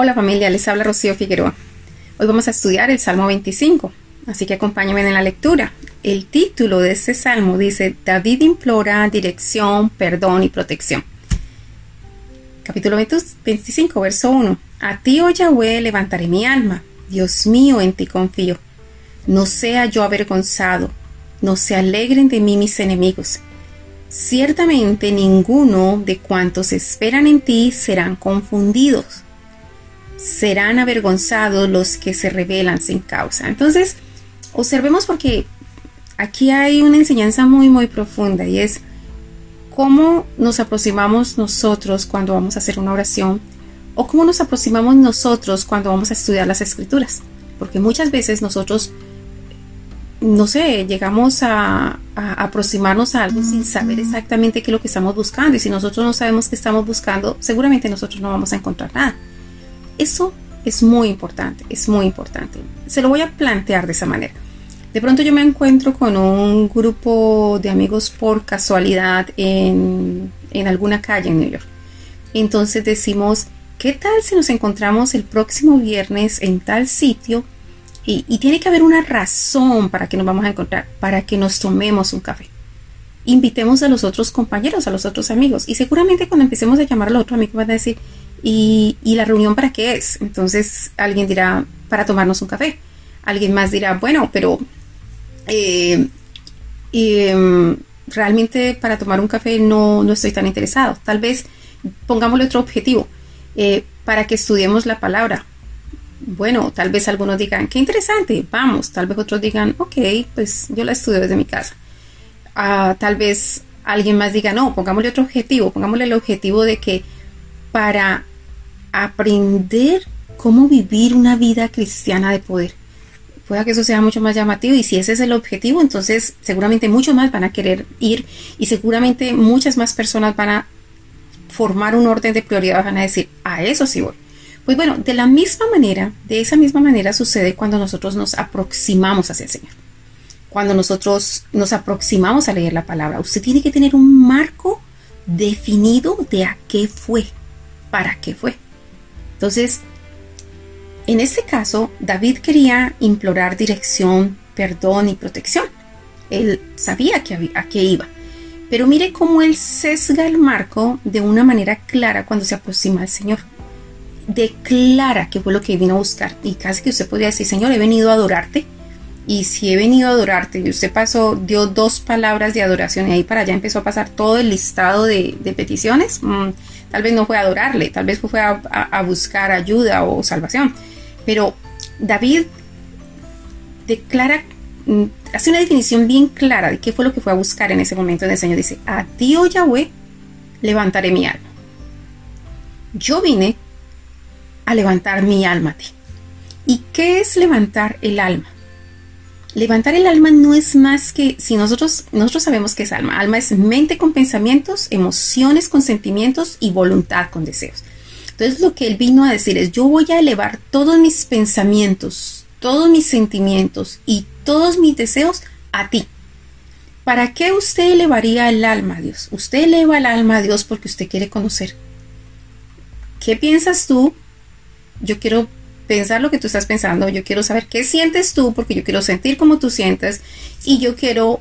Hola 0.00 0.14
familia, 0.14 0.48
les 0.48 0.68
habla 0.68 0.84
Rocío 0.84 1.16
Figueroa. 1.16 1.56
Hoy 2.18 2.26
vamos 2.28 2.46
a 2.46 2.52
estudiar 2.52 2.88
el 2.88 3.00
Salmo 3.00 3.26
25, 3.26 3.92
así 4.28 4.46
que 4.46 4.54
acompáñenme 4.54 5.00
en 5.00 5.12
la 5.12 5.22
lectura. 5.22 5.72
El 6.04 6.26
título 6.26 6.78
de 6.78 6.92
este 6.92 7.14
salmo 7.14 7.58
dice, 7.58 7.96
David 8.04 8.42
implora 8.42 9.08
dirección, 9.08 9.90
perdón 9.90 10.44
y 10.44 10.50
protección. 10.50 11.02
Capítulo 12.62 12.94
25, 12.94 14.00
verso 14.00 14.30
1. 14.30 14.56
A 14.78 15.02
ti, 15.02 15.18
oh 15.20 15.30
Yahweh, 15.30 15.80
levantaré 15.80 16.28
mi 16.28 16.46
alma. 16.46 16.84
Dios 17.08 17.48
mío, 17.48 17.80
en 17.80 17.92
ti 17.92 18.06
confío. 18.06 18.56
No 19.26 19.46
sea 19.46 19.86
yo 19.86 20.04
avergonzado, 20.04 20.92
no 21.42 21.56
se 21.56 21.74
alegren 21.74 22.28
de 22.28 22.38
mí 22.38 22.56
mis 22.56 22.78
enemigos. 22.78 23.40
Ciertamente 24.08 25.10
ninguno 25.10 26.00
de 26.06 26.18
cuantos 26.18 26.72
esperan 26.72 27.26
en 27.26 27.40
ti 27.40 27.72
serán 27.72 28.14
confundidos 28.14 29.24
serán 30.18 30.78
avergonzados 30.78 31.68
los 31.70 31.96
que 31.96 32.12
se 32.12 32.28
rebelan 32.28 32.80
sin 32.80 32.98
causa. 32.98 33.48
Entonces, 33.48 33.96
observemos 34.52 35.06
porque 35.06 35.46
aquí 36.16 36.50
hay 36.50 36.82
una 36.82 36.98
enseñanza 36.98 37.46
muy, 37.46 37.70
muy 37.70 37.86
profunda 37.86 38.44
y 38.44 38.58
es 38.58 38.80
cómo 39.74 40.26
nos 40.36 40.58
aproximamos 40.58 41.38
nosotros 41.38 42.04
cuando 42.04 42.34
vamos 42.34 42.56
a 42.56 42.58
hacer 42.58 42.78
una 42.80 42.92
oración 42.92 43.40
o 43.94 44.06
cómo 44.06 44.24
nos 44.24 44.40
aproximamos 44.40 44.96
nosotros 44.96 45.64
cuando 45.64 45.90
vamos 45.90 46.10
a 46.10 46.14
estudiar 46.14 46.46
las 46.46 46.60
escrituras. 46.60 47.22
Porque 47.58 47.80
muchas 47.80 48.10
veces 48.10 48.42
nosotros, 48.42 48.92
no 50.20 50.46
sé, 50.48 50.84
llegamos 50.86 51.42
a, 51.42 51.98
aproximarnos 52.16 53.14
a 53.14 53.24
algo 53.24 53.42
sin 53.42 53.64
saber 53.64 54.00
exactamente 54.00 54.62
qué 54.62 54.70
es 54.70 54.72
lo 54.72 54.80
que 54.80 54.88
estamos 54.88 55.14
buscando. 55.14 55.56
Y 55.56 55.60
si 55.60 55.70
nosotros 55.70 56.04
no 56.04 56.12
sabemos 56.12 56.48
qué 56.48 56.56
estamos 56.56 56.84
buscando, 56.84 57.36
seguramente 57.38 57.88
nosotros 57.88 58.20
no 58.20 58.30
vamos 58.30 58.52
a 58.52 58.56
encontrar 58.56 58.92
nada. 58.94 59.14
Eso 59.98 60.32
es 60.64 60.82
muy 60.82 61.08
importante, 61.08 61.64
es 61.68 61.88
muy 61.88 62.06
importante. 62.06 62.60
Se 62.86 63.02
lo 63.02 63.08
voy 63.08 63.20
a 63.20 63.30
plantear 63.30 63.86
de 63.86 63.92
esa 63.92 64.06
manera. 64.06 64.34
De 64.92 65.00
pronto 65.00 65.22
yo 65.22 65.32
me 65.32 65.42
encuentro 65.42 65.92
con 65.92 66.16
un 66.16 66.68
grupo 66.68 67.58
de 67.62 67.68
amigos 67.68 68.10
por 68.10 68.44
casualidad 68.44 69.28
en, 69.36 70.32
alguna 70.66 71.02
calle 71.02 71.28
en 71.28 71.40
New 71.40 71.50
York. 71.50 71.66
Entonces 72.32 72.84
decimos, 72.84 73.46
¿qué 73.78 73.92
tal 73.92 74.22
si 74.22 74.34
nos 74.34 74.48
encontramos 74.50 75.14
el 75.14 75.24
próximo 75.24 75.78
viernes 75.78 76.40
en 76.42 76.60
tal 76.60 76.88
sitio? 76.88 77.44
Y, 78.04 78.24
y, 78.26 78.38
tiene 78.38 78.58
que 78.58 78.68
haber 78.68 78.82
una 78.82 79.02
razón 79.02 79.90
para 79.90 80.08
que 80.08 80.16
nos 80.16 80.24
vamos 80.24 80.46
a 80.46 80.48
encontrar, 80.48 80.86
para 80.98 81.22
que 81.22 81.36
nos 81.36 81.58
tomemos 81.58 82.14
un 82.14 82.20
café. 82.20 82.48
Invitemos 83.26 83.82
a 83.82 83.88
los 83.88 84.02
otros 84.02 84.30
compañeros, 84.30 84.86
a 84.86 84.90
los 84.90 85.04
otros 85.04 85.30
amigos. 85.30 85.68
Y 85.68 85.74
seguramente 85.74 86.26
cuando 86.26 86.44
empecemos 86.44 86.78
a 86.78 86.84
llamar 86.84 87.08
a 87.08 87.10
los 87.10 87.22
otros 87.22 87.36
amigos 87.36 87.54
van 87.54 87.70
a 87.70 87.74
decir, 87.74 87.98
¿Y, 88.42 88.96
la 89.04 89.24
reunión 89.24 89.54
para 89.54 89.72
qué 89.72 89.94
es? 89.94 90.20
Entonces 90.20 90.92
alguien 90.96 91.26
dirá, 91.26 91.64
para 91.88 92.04
tomarnos 92.04 92.40
un 92.42 92.48
café. 92.48 92.78
Alguien 93.22 93.52
más 93.52 93.70
dirá, 93.70 93.94
bueno, 93.94 94.30
pero 94.32 94.58
eh, 95.46 96.08
em, 96.92 97.76
realmente 98.06 98.78
para 98.80 98.98
tomar 98.98 99.20
un 99.20 99.28
café 99.28 99.58
no, 99.58 100.02
no, 100.04 100.12
estoy 100.12 100.32
tan 100.32 100.46
interesado. 100.46 100.96
Tal 101.04 101.18
vez 101.18 101.46
pongámosle 102.06 102.46
otro 102.46 102.60
objetivo, 102.60 103.08
eh, 103.56 103.84
para 104.04 104.26
que 104.26 104.34
estudiemos 104.34 104.86
la 104.86 105.00
palabra. 105.00 105.44
Bueno, 106.20 106.72
tal 106.72 106.90
vez 106.90 107.08
algunos 107.08 107.38
digan, 107.38 107.68
qué 107.68 107.78
interesante, 107.78 108.44
vamos. 108.50 108.90
Tal 108.90 109.06
vez 109.06 109.18
otros 109.18 109.40
digan, 109.40 109.74
ok, 109.78 109.96
pues 110.34 110.66
yo 110.70 110.84
la 110.84 110.92
estudio 110.92 111.20
desde 111.20 111.36
mi 111.36 111.44
casa. 111.44 111.74
Ah, 112.54 112.96
tal 112.98 113.16
vez 113.16 113.62
alguien 113.84 114.18
más 114.18 114.32
diga, 114.32 114.52
no, 114.52 114.74
pongámosle 114.74 115.10
otro 115.10 115.22
objetivo, 115.22 115.70
pongámosle 115.70 116.04
el 116.04 116.12
objetivo 116.12 116.64
de 116.64 116.78
que 116.78 117.04
para 117.72 118.24
aprender 118.92 120.06
cómo 120.36 120.68
vivir 120.68 121.14
una 121.14 121.36
vida 121.36 121.68
cristiana 121.68 122.32
de 122.32 122.38
poder. 122.38 122.72
Pueda 123.46 123.64
que 123.64 123.70
eso 123.70 123.84
sea 123.84 124.00
mucho 124.00 124.20
más 124.20 124.34
llamativo 124.34 124.74
y 124.74 124.82
si 124.82 124.96
ese 124.96 125.12
es 125.12 125.20
el 125.20 125.32
objetivo, 125.32 125.80
entonces 125.80 126.34
seguramente 126.42 126.88
muchos 126.88 127.14
más 127.14 127.32
van 127.32 127.44
a 127.44 127.52
querer 127.52 127.86
ir 127.98 128.26
y 128.58 128.66
seguramente 128.66 129.32
muchas 129.32 129.76
más 129.76 129.94
personas 129.94 130.36
van 130.36 130.48
a 130.50 130.66
formar 131.48 131.96
un 131.96 132.06
orden 132.06 132.34
de 132.34 132.42
prioridad, 132.42 132.84
van 132.84 132.98
a 132.98 133.02
decir, 133.02 133.28
a 133.44 133.62
eso 133.62 133.86
sí 133.86 134.00
voy. 134.00 134.14
Pues 134.64 134.76
bueno, 134.76 134.98
de 134.98 135.14
la 135.14 135.26
misma 135.26 135.64
manera, 135.70 136.12
de 136.26 136.40
esa 136.40 136.56
misma 136.56 136.80
manera 136.80 137.14
sucede 137.14 137.54
cuando 137.54 137.78
nosotros 137.78 138.16
nos 138.16 138.34
aproximamos 138.34 139.30
hacia 139.30 139.44
el 139.44 139.50
Señor. 139.50 139.72
Cuando 140.50 140.74
nosotros 140.74 141.44
nos 141.52 141.72
aproximamos 141.72 142.48
a 142.48 142.52
leer 142.52 142.74
la 142.74 142.84
palabra, 142.84 143.18
usted 143.18 143.40
tiene 143.40 143.62
que 143.62 143.70
tener 143.70 143.94
un 143.94 144.26
marco 144.26 144.82
definido 145.24 146.18
de 146.30 146.44
a 146.44 146.58
qué 146.68 146.86
fue, 146.86 147.24
para 147.90 148.20
qué 148.20 148.34
fue. 148.34 148.56
Entonces, 149.38 149.82
en 151.06 151.20
este 151.20 151.44
caso, 151.44 151.92
David 152.00 152.38
quería 152.38 152.96
implorar 152.98 153.56
dirección, 153.56 154.36
perdón 154.56 155.08
y 155.08 155.14
protección. 155.14 155.66
Él 156.28 156.60
sabía 156.74 157.22
que 157.22 157.52
a 157.54 157.62
qué 157.68 157.84
iba. 157.84 158.08
Pero 158.68 158.88
mire 158.88 159.12
cómo 159.12 159.40
él 159.40 159.54
sesga 159.54 160.26
el 160.26 160.38
marco 160.38 160.98
de 161.04 161.20
una 161.20 161.44
manera 161.44 161.76
clara 161.76 162.26
cuando 162.26 162.44
se 162.44 162.56
aproxima 162.56 163.02
al 163.02 163.08
Señor. 163.08 163.38
Declara 164.26 165.30
que 165.30 165.40
fue 165.40 165.52
lo 165.52 165.60
que 165.60 165.76
vino 165.76 165.94
a 165.94 165.98
buscar. 165.98 166.34
Y 166.42 166.54
casi 166.54 166.82
que 166.82 166.90
usted 166.90 167.08
podría 167.08 167.28
decir, 167.28 167.46
Señor, 167.46 167.70
he 167.70 167.78
venido 167.78 168.10
a 168.10 168.14
adorarte. 168.14 168.66
Y 169.28 169.44
si 169.44 169.72
he 169.72 169.76
venido 169.76 170.08
a 170.08 170.12
adorarte 170.12 170.58
y 170.58 170.68
usted 170.68 170.92
pasó, 170.92 171.36
dio 171.36 171.66
dos 171.68 172.00
palabras 172.00 172.54
de 172.54 172.62
adoración 172.62 173.08
y 173.08 173.12
ahí 173.12 173.22
para 173.22 173.42
allá 173.42 173.54
empezó 173.54 173.78
a 173.78 173.84
pasar 173.84 174.08
todo 174.08 174.38
el 174.38 174.50
listado 174.50 175.04
de, 175.04 175.36
peticiones, 175.54 176.22
mm, 176.22 176.48
Tal 176.90 177.02
vez 177.02 177.12
no 177.12 177.26
fue 177.26 177.36
a 177.36 177.40
adorarle, 177.40 177.90
tal 177.90 178.06
vez 178.06 178.18
fue 178.18 178.40
a, 178.40 179.02
buscar 179.02 179.50
ayuda 179.50 180.04
o 180.04 180.22
salvación. 180.22 180.74
Pero 181.26 181.54
David 181.98 182.46
declara, 183.86 184.42
mm, 184.86 185.04
hace 185.34 185.50
una 185.50 185.60
definición 185.60 186.08
bien 186.08 186.28
clara 186.28 186.70
de 186.70 186.78
qué 186.78 186.92
fue 186.92 187.04
lo 187.04 187.12
que 187.12 187.20
fue 187.20 187.32
a 187.32 187.36
buscar 187.36 187.72
en 187.72 187.80
ese 187.80 187.94
momento 187.94 188.24
en 188.24 188.30
el 188.30 188.38
Señor. 188.38 188.56
Dice, 188.56 188.78
a 188.86 189.04
ti, 189.04 189.36
oh 189.36 189.46
Yahweh, 189.46 189.90
levantaré 190.62 191.10
mi 191.10 191.26
alma. 191.26 191.48
Yo 192.94 193.20
vine 193.20 193.56
a 194.64 194.74
levantar 194.74 195.22
mi 195.22 195.44
alma 195.44 195.70
a 195.70 195.74
ti. 195.74 195.86
¿Y 196.66 196.82
qué 196.92 197.20
es 197.20 197.36
levantar 197.36 197.98
el 198.02 198.20
alma? 198.20 198.48
Levantar 199.54 199.94
el 199.94 200.06
alma 200.06 200.30
no 200.30 200.54
es 200.54 200.76
más 200.76 201.12
que, 201.12 201.36
si 201.38 201.56
nosotros, 201.56 202.04
nosotros 202.12 202.42
sabemos 202.42 202.74
que 202.74 202.82
es 202.82 202.92
alma, 202.92 203.18
alma 203.18 203.38
es 203.38 203.52
mente 203.52 203.98
con 203.98 204.12
pensamientos, 204.12 204.88
emociones 204.90 205.68
con 205.68 205.82
sentimientos 205.82 206.56
y 206.60 206.70
voluntad 206.70 207.30
con 207.30 207.44
deseos. 207.44 207.84
Entonces 208.30 208.60
lo 208.60 208.74
que 208.74 208.86
él 208.86 208.96
vino 208.96 209.24
a 209.24 209.32
decir 209.32 209.58
es, 209.58 209.72
yo 209.72 209.88
voy 209.88 210.06
a 210.10 210.20
elevar 210.20 210.60
todos 210.70 210.98
mis 210.98 211.24
pensamientos, 211.24 212.44
todos 212.60 212.88
mis 212.88 213.06
sentimientos 213.06 214.00
y 214.06 214.26
todos 214.44 214.78
mis 214.78 214.96
deseos 214.96 215.42
a 215.72 215.90
ti. 215.90 216.06
¿Para 217.04 217.32
qué 217.32 217.52
usted 217.52 217.92
elevaría 217.92 218.48
el 218.50 218.64
alma 218.64 218.98
a 218.98 219.00
Dios? 219.00 219.28
Usted 219.30 219.64
eleva 219.64 219.98
el 219.98 220.06
alma 220.06 220.36
a 220.36 220.42
Dios 220.42 220.64
porque 220.64 220.88
usted 220.88 221.08
quiere 221.08 221.30
conocer. 221.30 221.74
¿Qué 223.18 223.34
piensas 223.36 223.86
tú? 223.86 224.14
Yo 225.00 225.18
quiero 225.18 225.48
pensar 225.88 226.20
lo 226.20 226.30
que 226.30 226.38
tú 226.38 226.46
estás 226.46 226.66
pensando, 226.66 227.08
yo 227.08 227.24
quiero 227.24 227.42
saber 227.42 227.66
qué 227.66 227.82
sientes 227.82 228.34
tú, 228.34 228.54
porque 228.54 228.74
yo 228.74 228.84
quiero 228.84 229.02
sentir 229.02 229.36
como 229.36 229.58
tú 229.58 229.70
sientes, 229.70 230.20
y 230.64 230.78
yo 230.78 230.94
quiero 230.94 231.40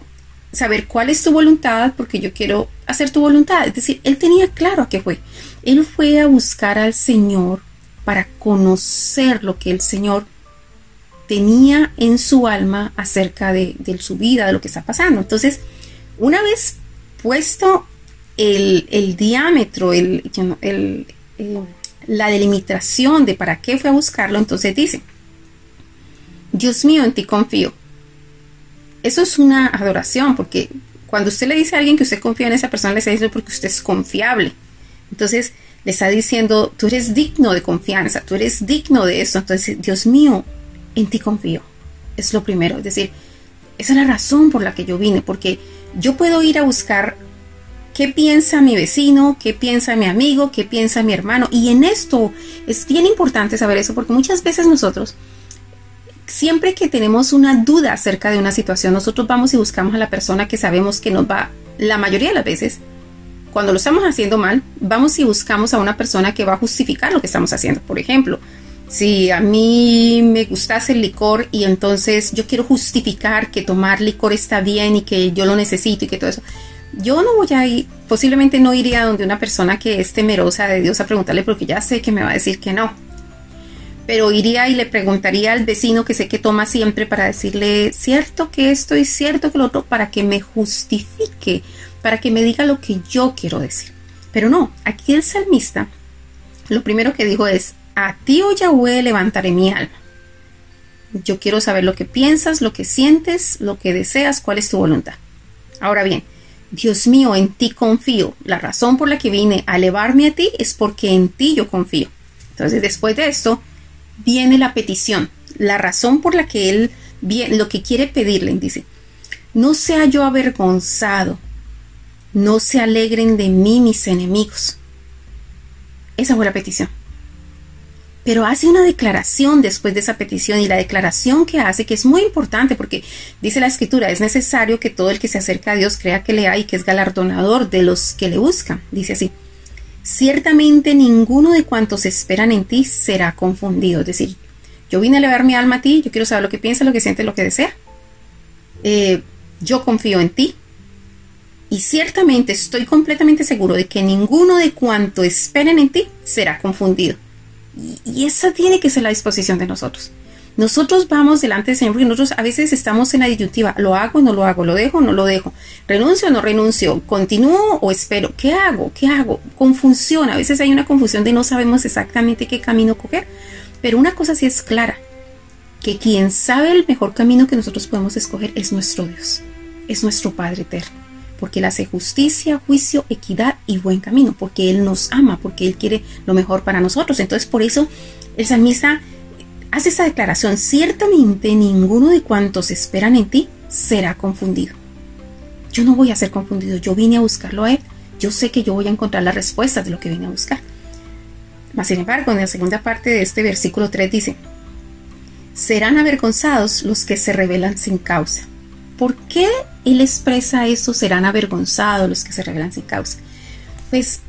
saber 0.52 0.88
cuál 0.88 1.10
es 1.10 1.22
tu 1.22 1.32
voluntad, 1.32 1.94
porque 1.96 2.20
yo 2.20 2.34
quiero 2.34 2.70
hacer 2.88 3.12
tu 3.12 3.22
voluntad. 3.22 3.68
Es 3.68 3.76
decir, 3.76 4.02
él 4.04 4.18
tenía 4.18 4.48
claro 4.48 4.84
a 4.84 4.90
qué 4.90 5.02
fue. 5.02 5.20
Él 5.64 5.86
fue 5.86 6.20
a 6.20 6.28
buscar 6.28 6.80
al 6.80 6.94
Señor 6.94 7.62
para 8.06 8.28
conocer 8.40 9.44
lo 9.44 9.60
que 9.60 9.70
el 9.70 9.82
Señor 9.82 10.26
tenía 11.28 11.92
en 11.98 12.18
su 12.18 12.48
alma 12.48 12.94
acerca 12.96 13.52
de, 13.52 13.76
su 14.00 14.18
vida, 14.18 14.48
de 14.48 14.54
lo 14.54 14.62
que 14.62 14.70
está 14.70 14.84
pasando. 14.84 15.20
Entonces, 15.20 15.60
una 16.18 16.42
vez 16.42 16.78
puesto 17.22 17.86
el, 18.38 19.16
diámetro, 19.18 19.92
el, 19.92 20.24
la 22.08 22.30
delimitación 22.30 23.26
de 23.26 23.36
para 23.36 23.62
qué 23.62 23.78
fue 23.78 23.90
a 23.90 23.94
buscarlo, 23.94 24.40
entonces 24.40 24.76
dice, 24.76 25.02
Dios 26.52 26.86
mío, 26.86 27.04
en 27.04 27.14
ti 27.14 27.26
confío. 27.26 27.74
Eso 29.04 29.22
es 29.22 29.38
una 29.38 29.68
adoración, 29.68 30.36
porque 30.36 30.70
cuando 31.06 31.30
usted 31.30 31.48
le 31.48 31.56
dice 31.56 31.76
a 31.76 31.80
alguien 31.80 31.98
que 31.98 32.04
usted 32.04 32.20
confía 32.20 32.48
en 32.48 32.54
esa 32.54 32.70
persona, 32.70 32.94
le 32.94 33.00
está 33.00 33.12
diciendo 33.12 33.34
porque 33.34 33.52
usted 33.52 33.68
es 33.68 33.82
confiable. 33.82 34.54
Entonces 35.12 35.54
le 35.84 35.92
está 35.92 36.10
diciendo, 36.10 36.74
tú 36.76 36.88
eres 36.88 37.14
digno 37.14 37.54
de 37.54 37.62
confianza, 37.62 38.22
tú 38.22 38.36
eres 38.36 38.66
digno 38.66 39.06
de 39.06 39.22
eso. 39.22 39.40
Entonces, 39.40 39.82
Dios 39.82 40.06
mío, 40.06 40.44
en 40.96 41.08
ti 41.08 41.20
confío. 41.20 41.62
Es 42.18 42.34
lo 42.34 42.44
primero. 42.44 42.78
Es 42.78 42.84
decir, 42.84 43.12
esa 43.78 43.94
es 43.94 43.98
la 43.98 44.06
razón 44.06 44.52
por 44.52 44.64
la 44.64 44.76
que 44.76 44.84
yo 44.84 44.98
vine, 44.98 45.22
porque 45.22 45.60
yo 45.98 46.18
puedo 46.18 46.44
ir 46.44 46.58
a 46.60 46.64
buscar 46.64 47.16
qué 47.98 48.10
piensa 48.10 48.62
mi 48.62 48.76
vecino, 48.76 49.38
qué 49.42 49.56
piensa 49.56 49.96
mi 49.96 50.06
amigo, 50.06 50.52
qué 50.52 50.64
piensa 50.64 51.02
mi 51.02 51.14
hermano. 51.14 51.48
Y 51.50 51.70
en 51.72 51.84
esto 51.84 52.32
es 52.68 52.86
bien 52.86 53.08
importante 53.08 53.58
saber 53.58 53.80
eso 53.80 53.96
porque 53.96 54.14
muchas 54.14 54.44
veces 54.44 54.68
nosotros, 54.68 55.16
siempre 56.28 56.76
que 56.76 56.90
tenemos 56.90 57.34
una 57.34 57.64
duda 57.64 57.94
acerca 57.94 58.30
de 58.30 58.38
una 58.38 58.52
situación, 58.52 58.94
nosotros 58.94 59.26
vamos 59.26 59.56
y 59.56 59.58
buscamos 59.58 59.96
a 59.96 59.98
la 59.98 60.12
persona 60.12 60.48
que 60.48 60.58
sabemos 60.58 61.02
que 61.02 61.10
nos 61.10 61.28
va, 61.28 61.50
la 61.80 61.98
mayoría 61.98 62.30
de 62.30 62.36
las 62.36 62.46
veces, 62.46 62.78
cuando 63.52 63.72
lo 63.72 63.78
estamos 63.78 64.04
haciendo 64.04 64.38
mal, 64.38 64.62
vamos 64.80 65.18
y 65.18 65.24
buscamos 65.24 65.74
a 65.74 65.80
una 65.80 65.98
persona 65.98 66.36
que 66.36 66.46
va 66.46 66.54
a 66.54 66.58
justificar 66.58 67.12
lo 67.12 67.20
que 67.20 67.26
estamos 67.26 67.52
haciendo. 67.52 67.82
Por 67.82 67.98
ejemplo, 67.98 68.40
si 68.88 69.32
a 69.32 69.40
mí 69.40 70.22
me 70.24 70.46
gustase 70.46 70.92
el 70.92 71.02
licor 71.02 71.48
y 71.52 71.64
entonces 71.64 72.32
yo 72.32 72.46
quiero 72.46 72.64
justificar 72.64 73.50
que 73.50 73.64
tomar 73.64 74.02
licor 74.02 74.34
está 74.34 74.62
bien 74.62 74.98
y 74.98 75.02
que 75.02 75.32
yo 75.32 75.46
lo 75.48 75.56
necesito 75.56 76.06
y 76.06 76.08
que 76.08 76.18
todo 76.18 76.30
eso, 76.30 76.44
yo 76.98 77.22
no 77.22 77.36
voy 77.36 77.48
a 77.52 77.66
ir, 77.66 77.88
posiblemente 78.08 78.60
no 78.60 78.74
iría 78.74 79.06
donde 79.06 79.24
una 79.24 79.40
persona 79.40 79.80
que 79.80 80.00
es 80.00 80.14
temerosa 80.14 80.68
de 80.68 80.82
Dios 80.82 81.00
a 81.00 81.06
preguntarle 81.06 81.44
porque 81.44 81.66
ya 81.66 81.82
sé 81.82 82.02
que 82.02 82.12
me 82.12 82.24
va 82.24 82.32
a 82.32 82.34
decir 82.34 82.60
que 82.60 82.74
no. 82.74 82.94
Pero 84.06 84.32
iría 84.32 84.70
y 84.70 84.76
le 84.76 84.86
preguntaría 84.86 85.52
al 85.52 85.66
vecino 85.66 86.06
que 86.06 86.14
sé 86.14 86.28
que 86.28 86.40
toma 86.40 86.66
siempre 86.66 87.06
para 87.06 87.26
decirle, 87.26 87.92
cierto 87.94 88.52
que 88.52 88.72
esto 88.72 88.96
y 88.96 89.06
cierto 89.06 89.52
que 89.52 89.58
lo 89.58 89.66
otro, 89.66 89.84
para 89.84 90.12
que 90.12 90.24
me 90.24 90.40
justifique, 90.40 91.62
para 92.02 92.20
que 92.20 92.32
me 92.32 92.42
diga 92.42 92.66
lo 92.66 92.80
que 92.80 93.02
yo 93.10 93.34
quiero 93.36 93.60
decir. 93.60 93.92
Pero 94.32 94.50
no, 94.50 94.72
aquí 94.86 95.14
el 95.14 95.24
salmista 95.24 95.88
lo 96.70 96.84
primero 96.84 97.14
que 97.14 97.26
dijo 97.26 97.48
es, 97.48 97.74
a 97.96 98.16
ti, 98.24 98.42
oh 98.42 98.54
Yahweh, 98.54 99.02
levantaré 99.02 99.52
mi 99.52 99.72
alma. 99.72 99.94
Yo 101.14 101.40
quiero 101.40 101.62
saber 101.62 101.84
lo 101.84 101.96
que 101.96 102.06
piensas, 102.06 102.62
lo 102.62 102.74
que 102.74 102.84
sientes, 102.84 103.62
lo 103.62 103.80
que 103.80 103.94
deseas, 103.94 104.42
cuál 104.42 104.58
es 104.58 104.70
tu 104.70 104.78
voluntad. 104.78 105.14
Ahora 105.80 106.04
bien, 106.04 106.24
Dios 106.72 107.08
mío, 107.08 107.36
en 107.36 107.50
ti 107.50 107.72
confío. 107.72 108.34
La 108.44 108.60
razón 108.60 108.98
por 108.98 109.10
la 109.10 109.18
que 109.18 109.30
vine 109.30 109.64
a 109.68 109.78
elevarme 109.78 110.28
a 110.28 110.36
ti 110.36 110.52
es 110.60 110.74
porque 110.74 111.12
en 111.12 111.30
ti 111.30 111.56
yo 111.56 111.70
confío. 111.70 112.10
Entonces, 112.52 112.82
después 112.82 113.16
de 113.16 113.28
esto, 113.28 113.62
viene 114.26 114.58
la 114.58 114.74
petición. 114.74 115.30
La 115.58 115.78
razón 115.78 116.22
por 116.22 116.36
la 116.36 116.48
que 116.48 116.70
él 116.70 116.92
viene, 117.22 117.56
lo 117.56 117.70
que 117.70 117.82
quiere 117.82 118.08
pedirle, 118.08 118.54
dice, 118.54 118.84
no 119.54 119.74
sea 119.74 120.06
yo 120.06 120.24
avergonzado, 120.24 121.40
no 122.34 122.60
se 122.60 122.80
alegren 122.80 123.38
de 123.38 123.50
mí 123.50 123.80
mis 123.80 124.06
enemigos. 124.08 124.78
Esa 126.18 126.36
fue 126.36 126.46
la 126.46 126.54
petición 126.54 126.90
pero 128.28 128.46
hace 128.46 128.68
una 128.68 128.84
declaración 128.84 129.62
después 129.62 129.94
de 129.94 130.02
esa 130.02 130.18
petición 130.18 130.60
y 130.60 130.68
la 130.68 130.76
declaración 130.76 131.46
que 131.46 131.62
hace, 131.62 131.86
que 131.86 131.94
es 131.94 132.06
muy 132.06 132.24
importante 132.24 132.76
porque 132.76 133.02
dice 133.42 133.62
la 133.62 133.68
escritura, 133.68 134.12
es 134.12 134.20
necesario 134.20 134.82
que 134.82 134.90
todo 134.90 135.12
el 135.12 135.18
que 135.18 135.30
se 135.30 135.38
acerca 135.38 135.72
a 135.72 135.76
Dios 135.76 135.96
crea 135.96 136.26
que 136.26 136.34
le 136.34 136.50
hay 136.50 136.66
que 136.66 136.76
es 136.76 136.84
galardonador 136.84 137.70
de 137.70 137.84
los 137.84 138.12
que 138.12 138.28
le 138.28 138.38
buscan. 138.38 138.82
Dice 138.92 139.14
así, 139.14 139.32
ciertamente 140.04 140.94
ninguno 140.94 141.54
de 141.54 141.64
cuantos 141.64 142.06
esperan 142.06 142.52
en 142.52 142.66
ti 142.66 142.84
será 142.84 143.34
confundido. 143.34 144.02
Es 144.02 144.08
decir, 144.08 144.36
yo 144.92 145.00
vine 145.00 145.16
a 145.16 145.20
elevar 145.20 145.46
mi 145.46 145.56
alma 145.56 145.78
a 145.78 145.82
ti, 145.82 146.02
yo 146.04 146.12
quiero 146.12 146.26
saber 146.26 146.44
lo 146.44 146.50
que 146.50 146.58
piensa, 146.58 146.84
lo 146.84 146.92
que 146.92 147.00
siente, 147.00 147.24
lo 147.24 147.34
que 147.34 147.44
desea. 147.44 147.74
Eh, 148.84 149.22
yo 149.62 149.86
confío 149.86 150.20
en 150.20 150.32
ti. 150.32 150.54
Y 151.70 151.80
ciertamente 151.80 152.52
estoy 152.52 152.84
completamente 152.84 153.46
seguro 153.46 153.76
de 153.76 153.88
que 153.88 154.04
ninguno 154.04 154.58
de 154.58 154.72
cuantos 154.72 155.24
esperen 155.24 155.80
en 155.80 155.88
ti 155.88 156.10
será 156.26 156.60
confundido. 156.60 157.16
Y, 158.06 158.26
esa 158.26 158.52
tiene 158.52 158.80
que 158.80 158.90
ser 158.90 159.04
la 159.04 159.10
disposición 159.10 159.58
de 159.58 159.68
nosotros. 159.68 160.12
Nosotros 160.56 161.08
vamos 161.08 161.42
delante 161.42 161.72
del 161.72 161.78
Señor 161.78 162.02
y 162.02 162.06
nosotros 162.06 162.34
a 162.36 162.42
veces 162.42 162.74
estamos 162.74 163.14
en 163.14 163.20
la 163.20 163.28
disyuntiva, 163.28 163.76
lo 163.78 163.94
hago 163.94 164.18
o 164.18 164.22
no 164.24 164.34
lo 164.34 164.44
hago, 164.44 164.66
lo 164.66 164.74
dejo 164.74 164.98
o 164.98 165.02
no 165.02 165.14
lo 165.14 165.26
dejo, 165.26 165.54
renuncio 165.88 166.30
o 166.30 166.32
no 166.32 166.42
renuncio, 166.42 167.04
continúo 167.06 167.78
o 167.80 167.92
espero, 167.92 168.34
¿qué 168.36 168.54
hago? 168.54 168.92
¿Qué 168.96 169.08
hago? 169.08 169.40
Confusión, 169.56 170.32
a 170.32 170.36
veces 170.36 170.60
hay 170.60 170.72
una 170.72 170.86
confusión 170.86 171.24
de 171.24 171.32
no 171.32 171.44
sabemos 171.44 171.86
exactamente 171.86 172.48
qué 172.48 172.60
camino 172.60 172.96
coger, 172.96 173.28
pero 173.84 174.00
una 174.00 174.16
cosa 174.16 174.34
sí 174.34 174.48
es 174.48 174.64
clara, 174.64 174.98
que 175.80 176.00
quien 176.00 176.32
sabe 176.32 176.72
el 176.72 176.86
mejor 176.88 177.14
camino 177.14 177.46
que 177.46 177.56
nosotros 177.56 177.86
podemos 177.86 178.18
escoger 178.18 178.52
es 178.56 178.72
nuestro 178.72 179.06
Dios, 179.06 179.42
es 179.88 180.02
nuestro 180.02 180.32
Padre 180.32 180.64
eterno 180.64 181.07
porque 181.40 181.60
Él 181.60 181.66
hace 181.66 181.86
justicia, 181.86 182.62
juicio, 182.66 183.06
equidad 183.10 183.56
y 183.66 183.78
buen 183.78 184.00
camino, 184.00 184.36
porque 184.38 184.70
Él 184.70 184.84
nos 184.84 185.12
ama, 185.12 185.40
porque 185.42 185.68
Él 185.68 185.76
quiere 185.76 186.04
lo 186.26 186.34
mejor 186.34 186.64
para 186.64 186.82
nosotros. 186.82 187.20
Entonces, 187.20 187.48
por 187.48 187.62
eso 187.62 187.88
el 188.36 188.46
salmista 188.46 189.02
hace 189.72 189.90
esa 189.90 190.04
declaración, 190.04 190.58
ciertamente 190.58 191.54
ninguno 191.56 192.10
de 192.10 192.22
cuantos 192.22 192.72
esperan 192.72 193.16
en 193.16 193.30
ti 193.30 193.50
será 193.70 194.16
confundido. 194.16 194.76
Yo 195.72 195.84
no 195.84 195.96
voy 195.96 196.12
a 196.12 196.16
ser 196.16 196.32
confundido, 196.32 196.78
yo 196.78 196.96
vine 196.96 197.18
a 197.18 197.22
buscarlo 197.22 197.64
a 197.64 197.72
Él, 197.72 197.80
yo 198.20 198.32
sé 198.32 198.52
que 198.52 198.64
yo 198.64 198.74
voy 198.74 198.88
a 198.88 198.92
encontrar 198.92 199.24
la 199.24 199.32
respuesta 199.32 199.84
de 199.84 199.92
lo 199.92 200.00
que 200.00 200.10
vine 200.10 200.26
a 200.26 200.30
buscar. 200.30 200.60
Mas, 201.74 201.88
sin 201.88 202.00
embargo, 202.00 202.32
en 202.32 202.38
la 202.38 202.48
segunda 202.48 202.82
parte 202.82 203.12
de 203.12 203.22
este 203.22 203.44
versículo 203.44 203.90
3 203.90 204.12
dice, 204.12 204.36
serán 205.54 205.98
avergonzados 205.98 206.84
los 206.84 207.06
que 207.06 207.18
se 207.18 207.34
rebelan 207.34 207.78
sin 207.78 207.98
causa. 207.98 208.48
¿Por 208.98 209.16
qué 209.16 209.48
él 209.86 210.02
expresa 210.02 210.68
eso? 210.68 210.94
Serán 210.94 211.26
avergonzados 211.26 212.10
los 212.10 212.24
que 212.24 212.34
se 212.34 212.44
revelan 212.44 212.72
sin 212.72 212.84
causa. 212.84 213.20
Pues 213.90 214.22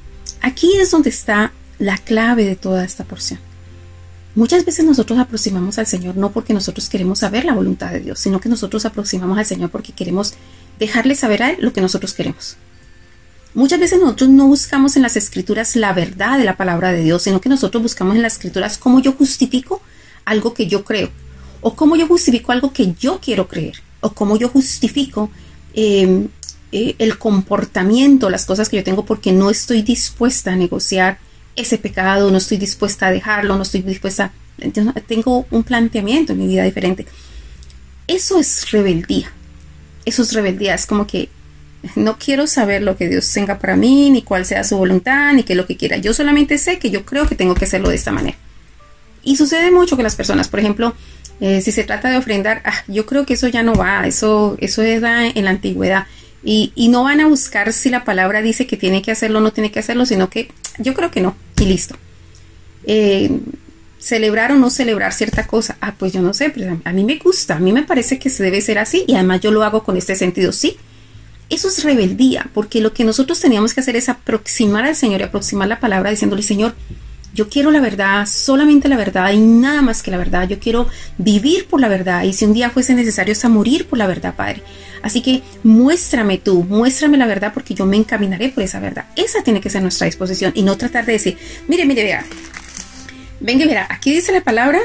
aquí 0.43 0.71
es 0.77 0.91
donde 0.91 1.11
está 1.11 1.53
la 1.79 1.97
clave 1.97 2.45
de 2.45 2.57
toda 2.57 2.85
esta 2.85 3.05
porción. 3.05 3.41
Muchas 4.35 4.65
veces 4.65 4.85
nosotros 4.85 5.19
aproximamos 5.19 5.79
al 5.79 5.87
Señor 5.87 6.17
no 6.17 6.31
porque 6.31 6.53
nosotros 6.53 6.89
queremos 6.89 7.21
saber 7.21 7.45
la 7.45 7.55
voluntad 7.55 7.91
de 7.91 8.01
Dios, 8.01 8.21
sino 8.21 8.41
que 8.41 8.49
nosotros 8.49 8.85
aproximamos 8.85 9.39
al 9.39 9.47
Señor 9.47 9.71
porque 9.71 9.93
queremos 9.93 10.35
dejarle 10.79 11.15
saber 11.15 11.43
a 11.43 11.51
Él 11.51 11.57
lo 11.61 11.73
que 11.73 11.81
nosotros 11.81 12.13
queremos. 12.13 12.57
Muchas 13.55 13.81
veces 13.81 13.99
nosotros 13.99 14.29
no 14.29 14.47
buscamos 14.47 14.97
en 14.97 15.03
las 15.03 15.17
escrituras 15.17 15.75
la 15.75 15.93
verdad 15.95 16.39
de 16.39 16.45
la 16.45 16.57
palabra 16.57 16.93
de 16.93 17.03
Dios, 17.03 17.23
sino 17.23 17.41
que 17.41 17.49
nosotros 17.49 17.83
buscamos 17.83 18.15
en 18.15 18.23
las 18.23 18.35
escrituras 18.35 18.77
cómo 18.77 19.01
yo 19.01 19.13
justifico 19.13 19.81
algo 20.27 20.53
que 20.53 20.67
yo 20.67 20.85
creo 20.85 21.11
o 21.63 21.75
cómo 21.75 21.97
yo 21.97 22.07
justifico 22.07 22.53
algo 22.53 22.73
que 22.73 22.93
yo 22.93 23.19
quiero 23.21 23.49
creer 23.49 23.88
o 24.01 24.13
cómo 24.13 24.37
yo 24.37 24.49
justifico 24.49 25.31
em, 25.75 26.29
eh, 26.73 26.95
el 26.99 27.19
comportamiento, 27.19 28.31
las 28.31 28.45
cosas 28.45 28.69
que 28.69 28.77
yo 28.77 28.85
tengo 28.85 29.05
porque 29.05 29.33
no 29.33 29.51
estoy 29.51 29.83
dispuesta 29.83 30.53
a 30.53 30.57
negociar 30.57 31.19
ese 31.57 31.79
pecado, 31.79 32.31
no 32.31 32.39
estoy 32.39 32.59
dispuesta 32.59 33.09
a 33.09 33.11
dejarlo, 33.11 33.57
no 33.57 33.63
estoy 33.63 33.83
dispuesta, 33.83 34.33
tengo 35.07 35.47
un 35.51 35.65
planteamiento 35.65 36.33
en 36.33 36.39
mi 36.39 36.47
vida 36.47 36.63
diferente. 36.65 37.07
Eso 38.07 38.39
es 38.39 38.71
rebeldía. 38.71 39.31
Eso 40.05 40.23
es 40.23 40.33
rebeldía. 40.33 40.75
Es 40.75 40.87
como 40.87 41.07
que 41.07 41.29
no 41.95 42.19
quiero 42.19 42.47
saber 42.47 42.83
lo 42.83 42.97
que 42.97 43.09
Dios 43.09 43.31
tenga 43.33 43.59
para 43.59 43.77
mí, 43.77 44.11
ni 44.11 44.23
cuál 44.23 44.45
sea 44.45 44.65
su 44.65 44.77
voluntad, 44.77 45.33
ni 45.33 45.43
qué 45.43 45.53
es 45.53 45.57
lo 45.57 45.67
que 45.67 45.77
quiera. 45.77 45.97
Yo 45.99 46.15
solamente 46.15 46.59
sé 46.59 46.79
que 46.79 46.91
yo 46.91 47.05
creo 47.05 47.27
que 47.27 47.35
tengo 47.35 47.55
que 47.55 47.67
hacerlo 47.67 47.89
de 47.89 47.97
esta 47.97 48.13
manera. 48.13 48.37
Y 49.23 49.37
sucede 49.37 49.71
mucho 49.71 49.97
que 49.97 50.03
las 50.03 50.17
personas, 50.17 50.49
por 50.49 50.61
ejemplo, 50.61 50.95
eh, 51.41 51.61
si 51.61 51.73
se 51.73 51.85
trata 51.85 52.11
de 52.11 52.17
ofrendar, 52.17 52.63
ah, 52.65 52.85
yo 52.89 53.07
creo 53.07 53.25
que 53.25 53.35
eso 53.35 53.49
ya 53.49 53.63
no 53.63 53.75
va, 53.75 54.07
eso, 54.07 54.57
eso 54.61 54.83
era 54.83 55.27
en 55.27 55.45
la 55.45 55.51
antigüedad. 55.51 56.07
Y, 56.43 56.73
y, 56.75 56.89
no 56.89 57.05
van 57.05 57.21
a 57.21 57.27
buscar 57.27 57.73
si 57.73 57.91
la 57.91 58.05
palabra 58.05 58.43
dice 58.43 58.67
que 58.67 58.77
tiene 58.77 59.03
que 59.03 59.11
hacerlo 59.11 59.39
o 59.39 59.43
no 59.43 59.53
tiene 59.53 59.73
que 59.73 59.81
hacerlo, 59.81 60.07
sino 60.07 60.31
que 60.31 60.51
yo 60.79 60.95
creo 60.95 61.11
que 61.11 61.21
no, 61.21 61.37
y 61.61 61.65
listo. 61.65 61.97
Eh, 62.85 63.31
celebrar 63.99 64.53
o 64.53 64.55
no 64.55 64.71
celebrar 64.71 65.13
cierta 65.13 65.47
cosa, 65.47 65.77
ah, 65.81 65.95
pues 65.99 66.13
yo 66.13 66.23
no 66.23 66.33
sé, 66.33 66.51
pero 66.51 66.81
a 66.85 66.93
mí 66.93 67.05
me 67.05 67.17
gusta, 67.17 67.57
a 67.57 67.59
mí 67.59 67.73
me 67.73 67.83
parece 67.83 68.19
que 68.19 68.31
se 68.31 68.45
debe 68.45 68.61
ser 68.61 68.79
así 68.79 69.05
y 69.07 69.15
además 69.15 69.41
yo 69.41 69.51
lo 69.51 69.65
hago 69.65 69.83
con 69.83 69.97
este 69.97 70.15
sentido, 70.15 70.53
sí. 70.53 70.77
Eso 71.51 71.69
es 71.69 71.83
rebeldía, 71.83 72.51
porque 72.53 72.81
lo 72.81 72.93
que 72.93 73.05
nosotros 73.05 73.41
teníamos 73.41 73.73
que 73.73 73.81
hacer 73.81 73.97
es 73.97 74.09
aproximar 74.09 74.85
al 74.85 74.95
Señor 74.95 75.21
y 75.21 75.25
aproximar 75.25 75.67
la 75.67 75.81
palabra 75.81 76.11
diciéndole, 76.11 76.43
Señor, 76.43 76.75
yo 77.35 77.49
quiero 77.49 77.71
la 77.71 77.81
verdad, 77.81 78.27
solamente 78.27 78.89
la 78.89 78.97
verdad 78.97 79.33
y 79.33 79.39
nada 79.39 79.83
más 79.83 80.03
que 80.03 80.11
la 80.11 80.19
verdad. 80.19 80.49
Yo 80.49 80.59
quiero 80.59 80.89
vivir 81.19 81.67
por 81.67 81.81
la 81.81 81.89
verdad 81.89 82.25
y 82.25 82.33
si 82.33 82.45
un 82.45 82.53
día 82.53 82.71
fuese 82.71 82.95
necesario 82.95 83.33
hasta 83.33 83.49
morir 83.49 83.87
por 83.87 83.99
la 83.99 84.07
verdad, 84.07 84.35
Padre. 84.35 84.63
Así 85.03 85.23
que 85.23 85.43
muéstrame 85.63 86.39
tú, 86.39 86.65
muéstrame 86.65 87.17
la 87.17 87.27
verdad 87.27 87.53
porque 87.55 87.75
yo 87.75 87.87
me 87.87 87.97
encaminaré 87.97 88.49
por 88.49 88.65
esa 88.65 88.81
verdad. 88.81 89.07
Esa 89.17 89.43
tiene 89.43 89.61
que 89.61 89.71
ser 89.71 89.83
nuestra 89.83 90.07
disposición 90.07 90.53
y 90.55 90.63
no 90.63 90.77
tratar 90.77 91.07
de 91.07 91.13
decir, 91.13 91.39
mire, 91.69 91.87
mire, 91.87 92.03
vea, 92.03 92.25
venga, 93.41 93.65
mira, 93.67 93.87
aquí 93.89 94.13
dice 94.13 94.33
la 94.33 94.41
palabra 94.41 94.81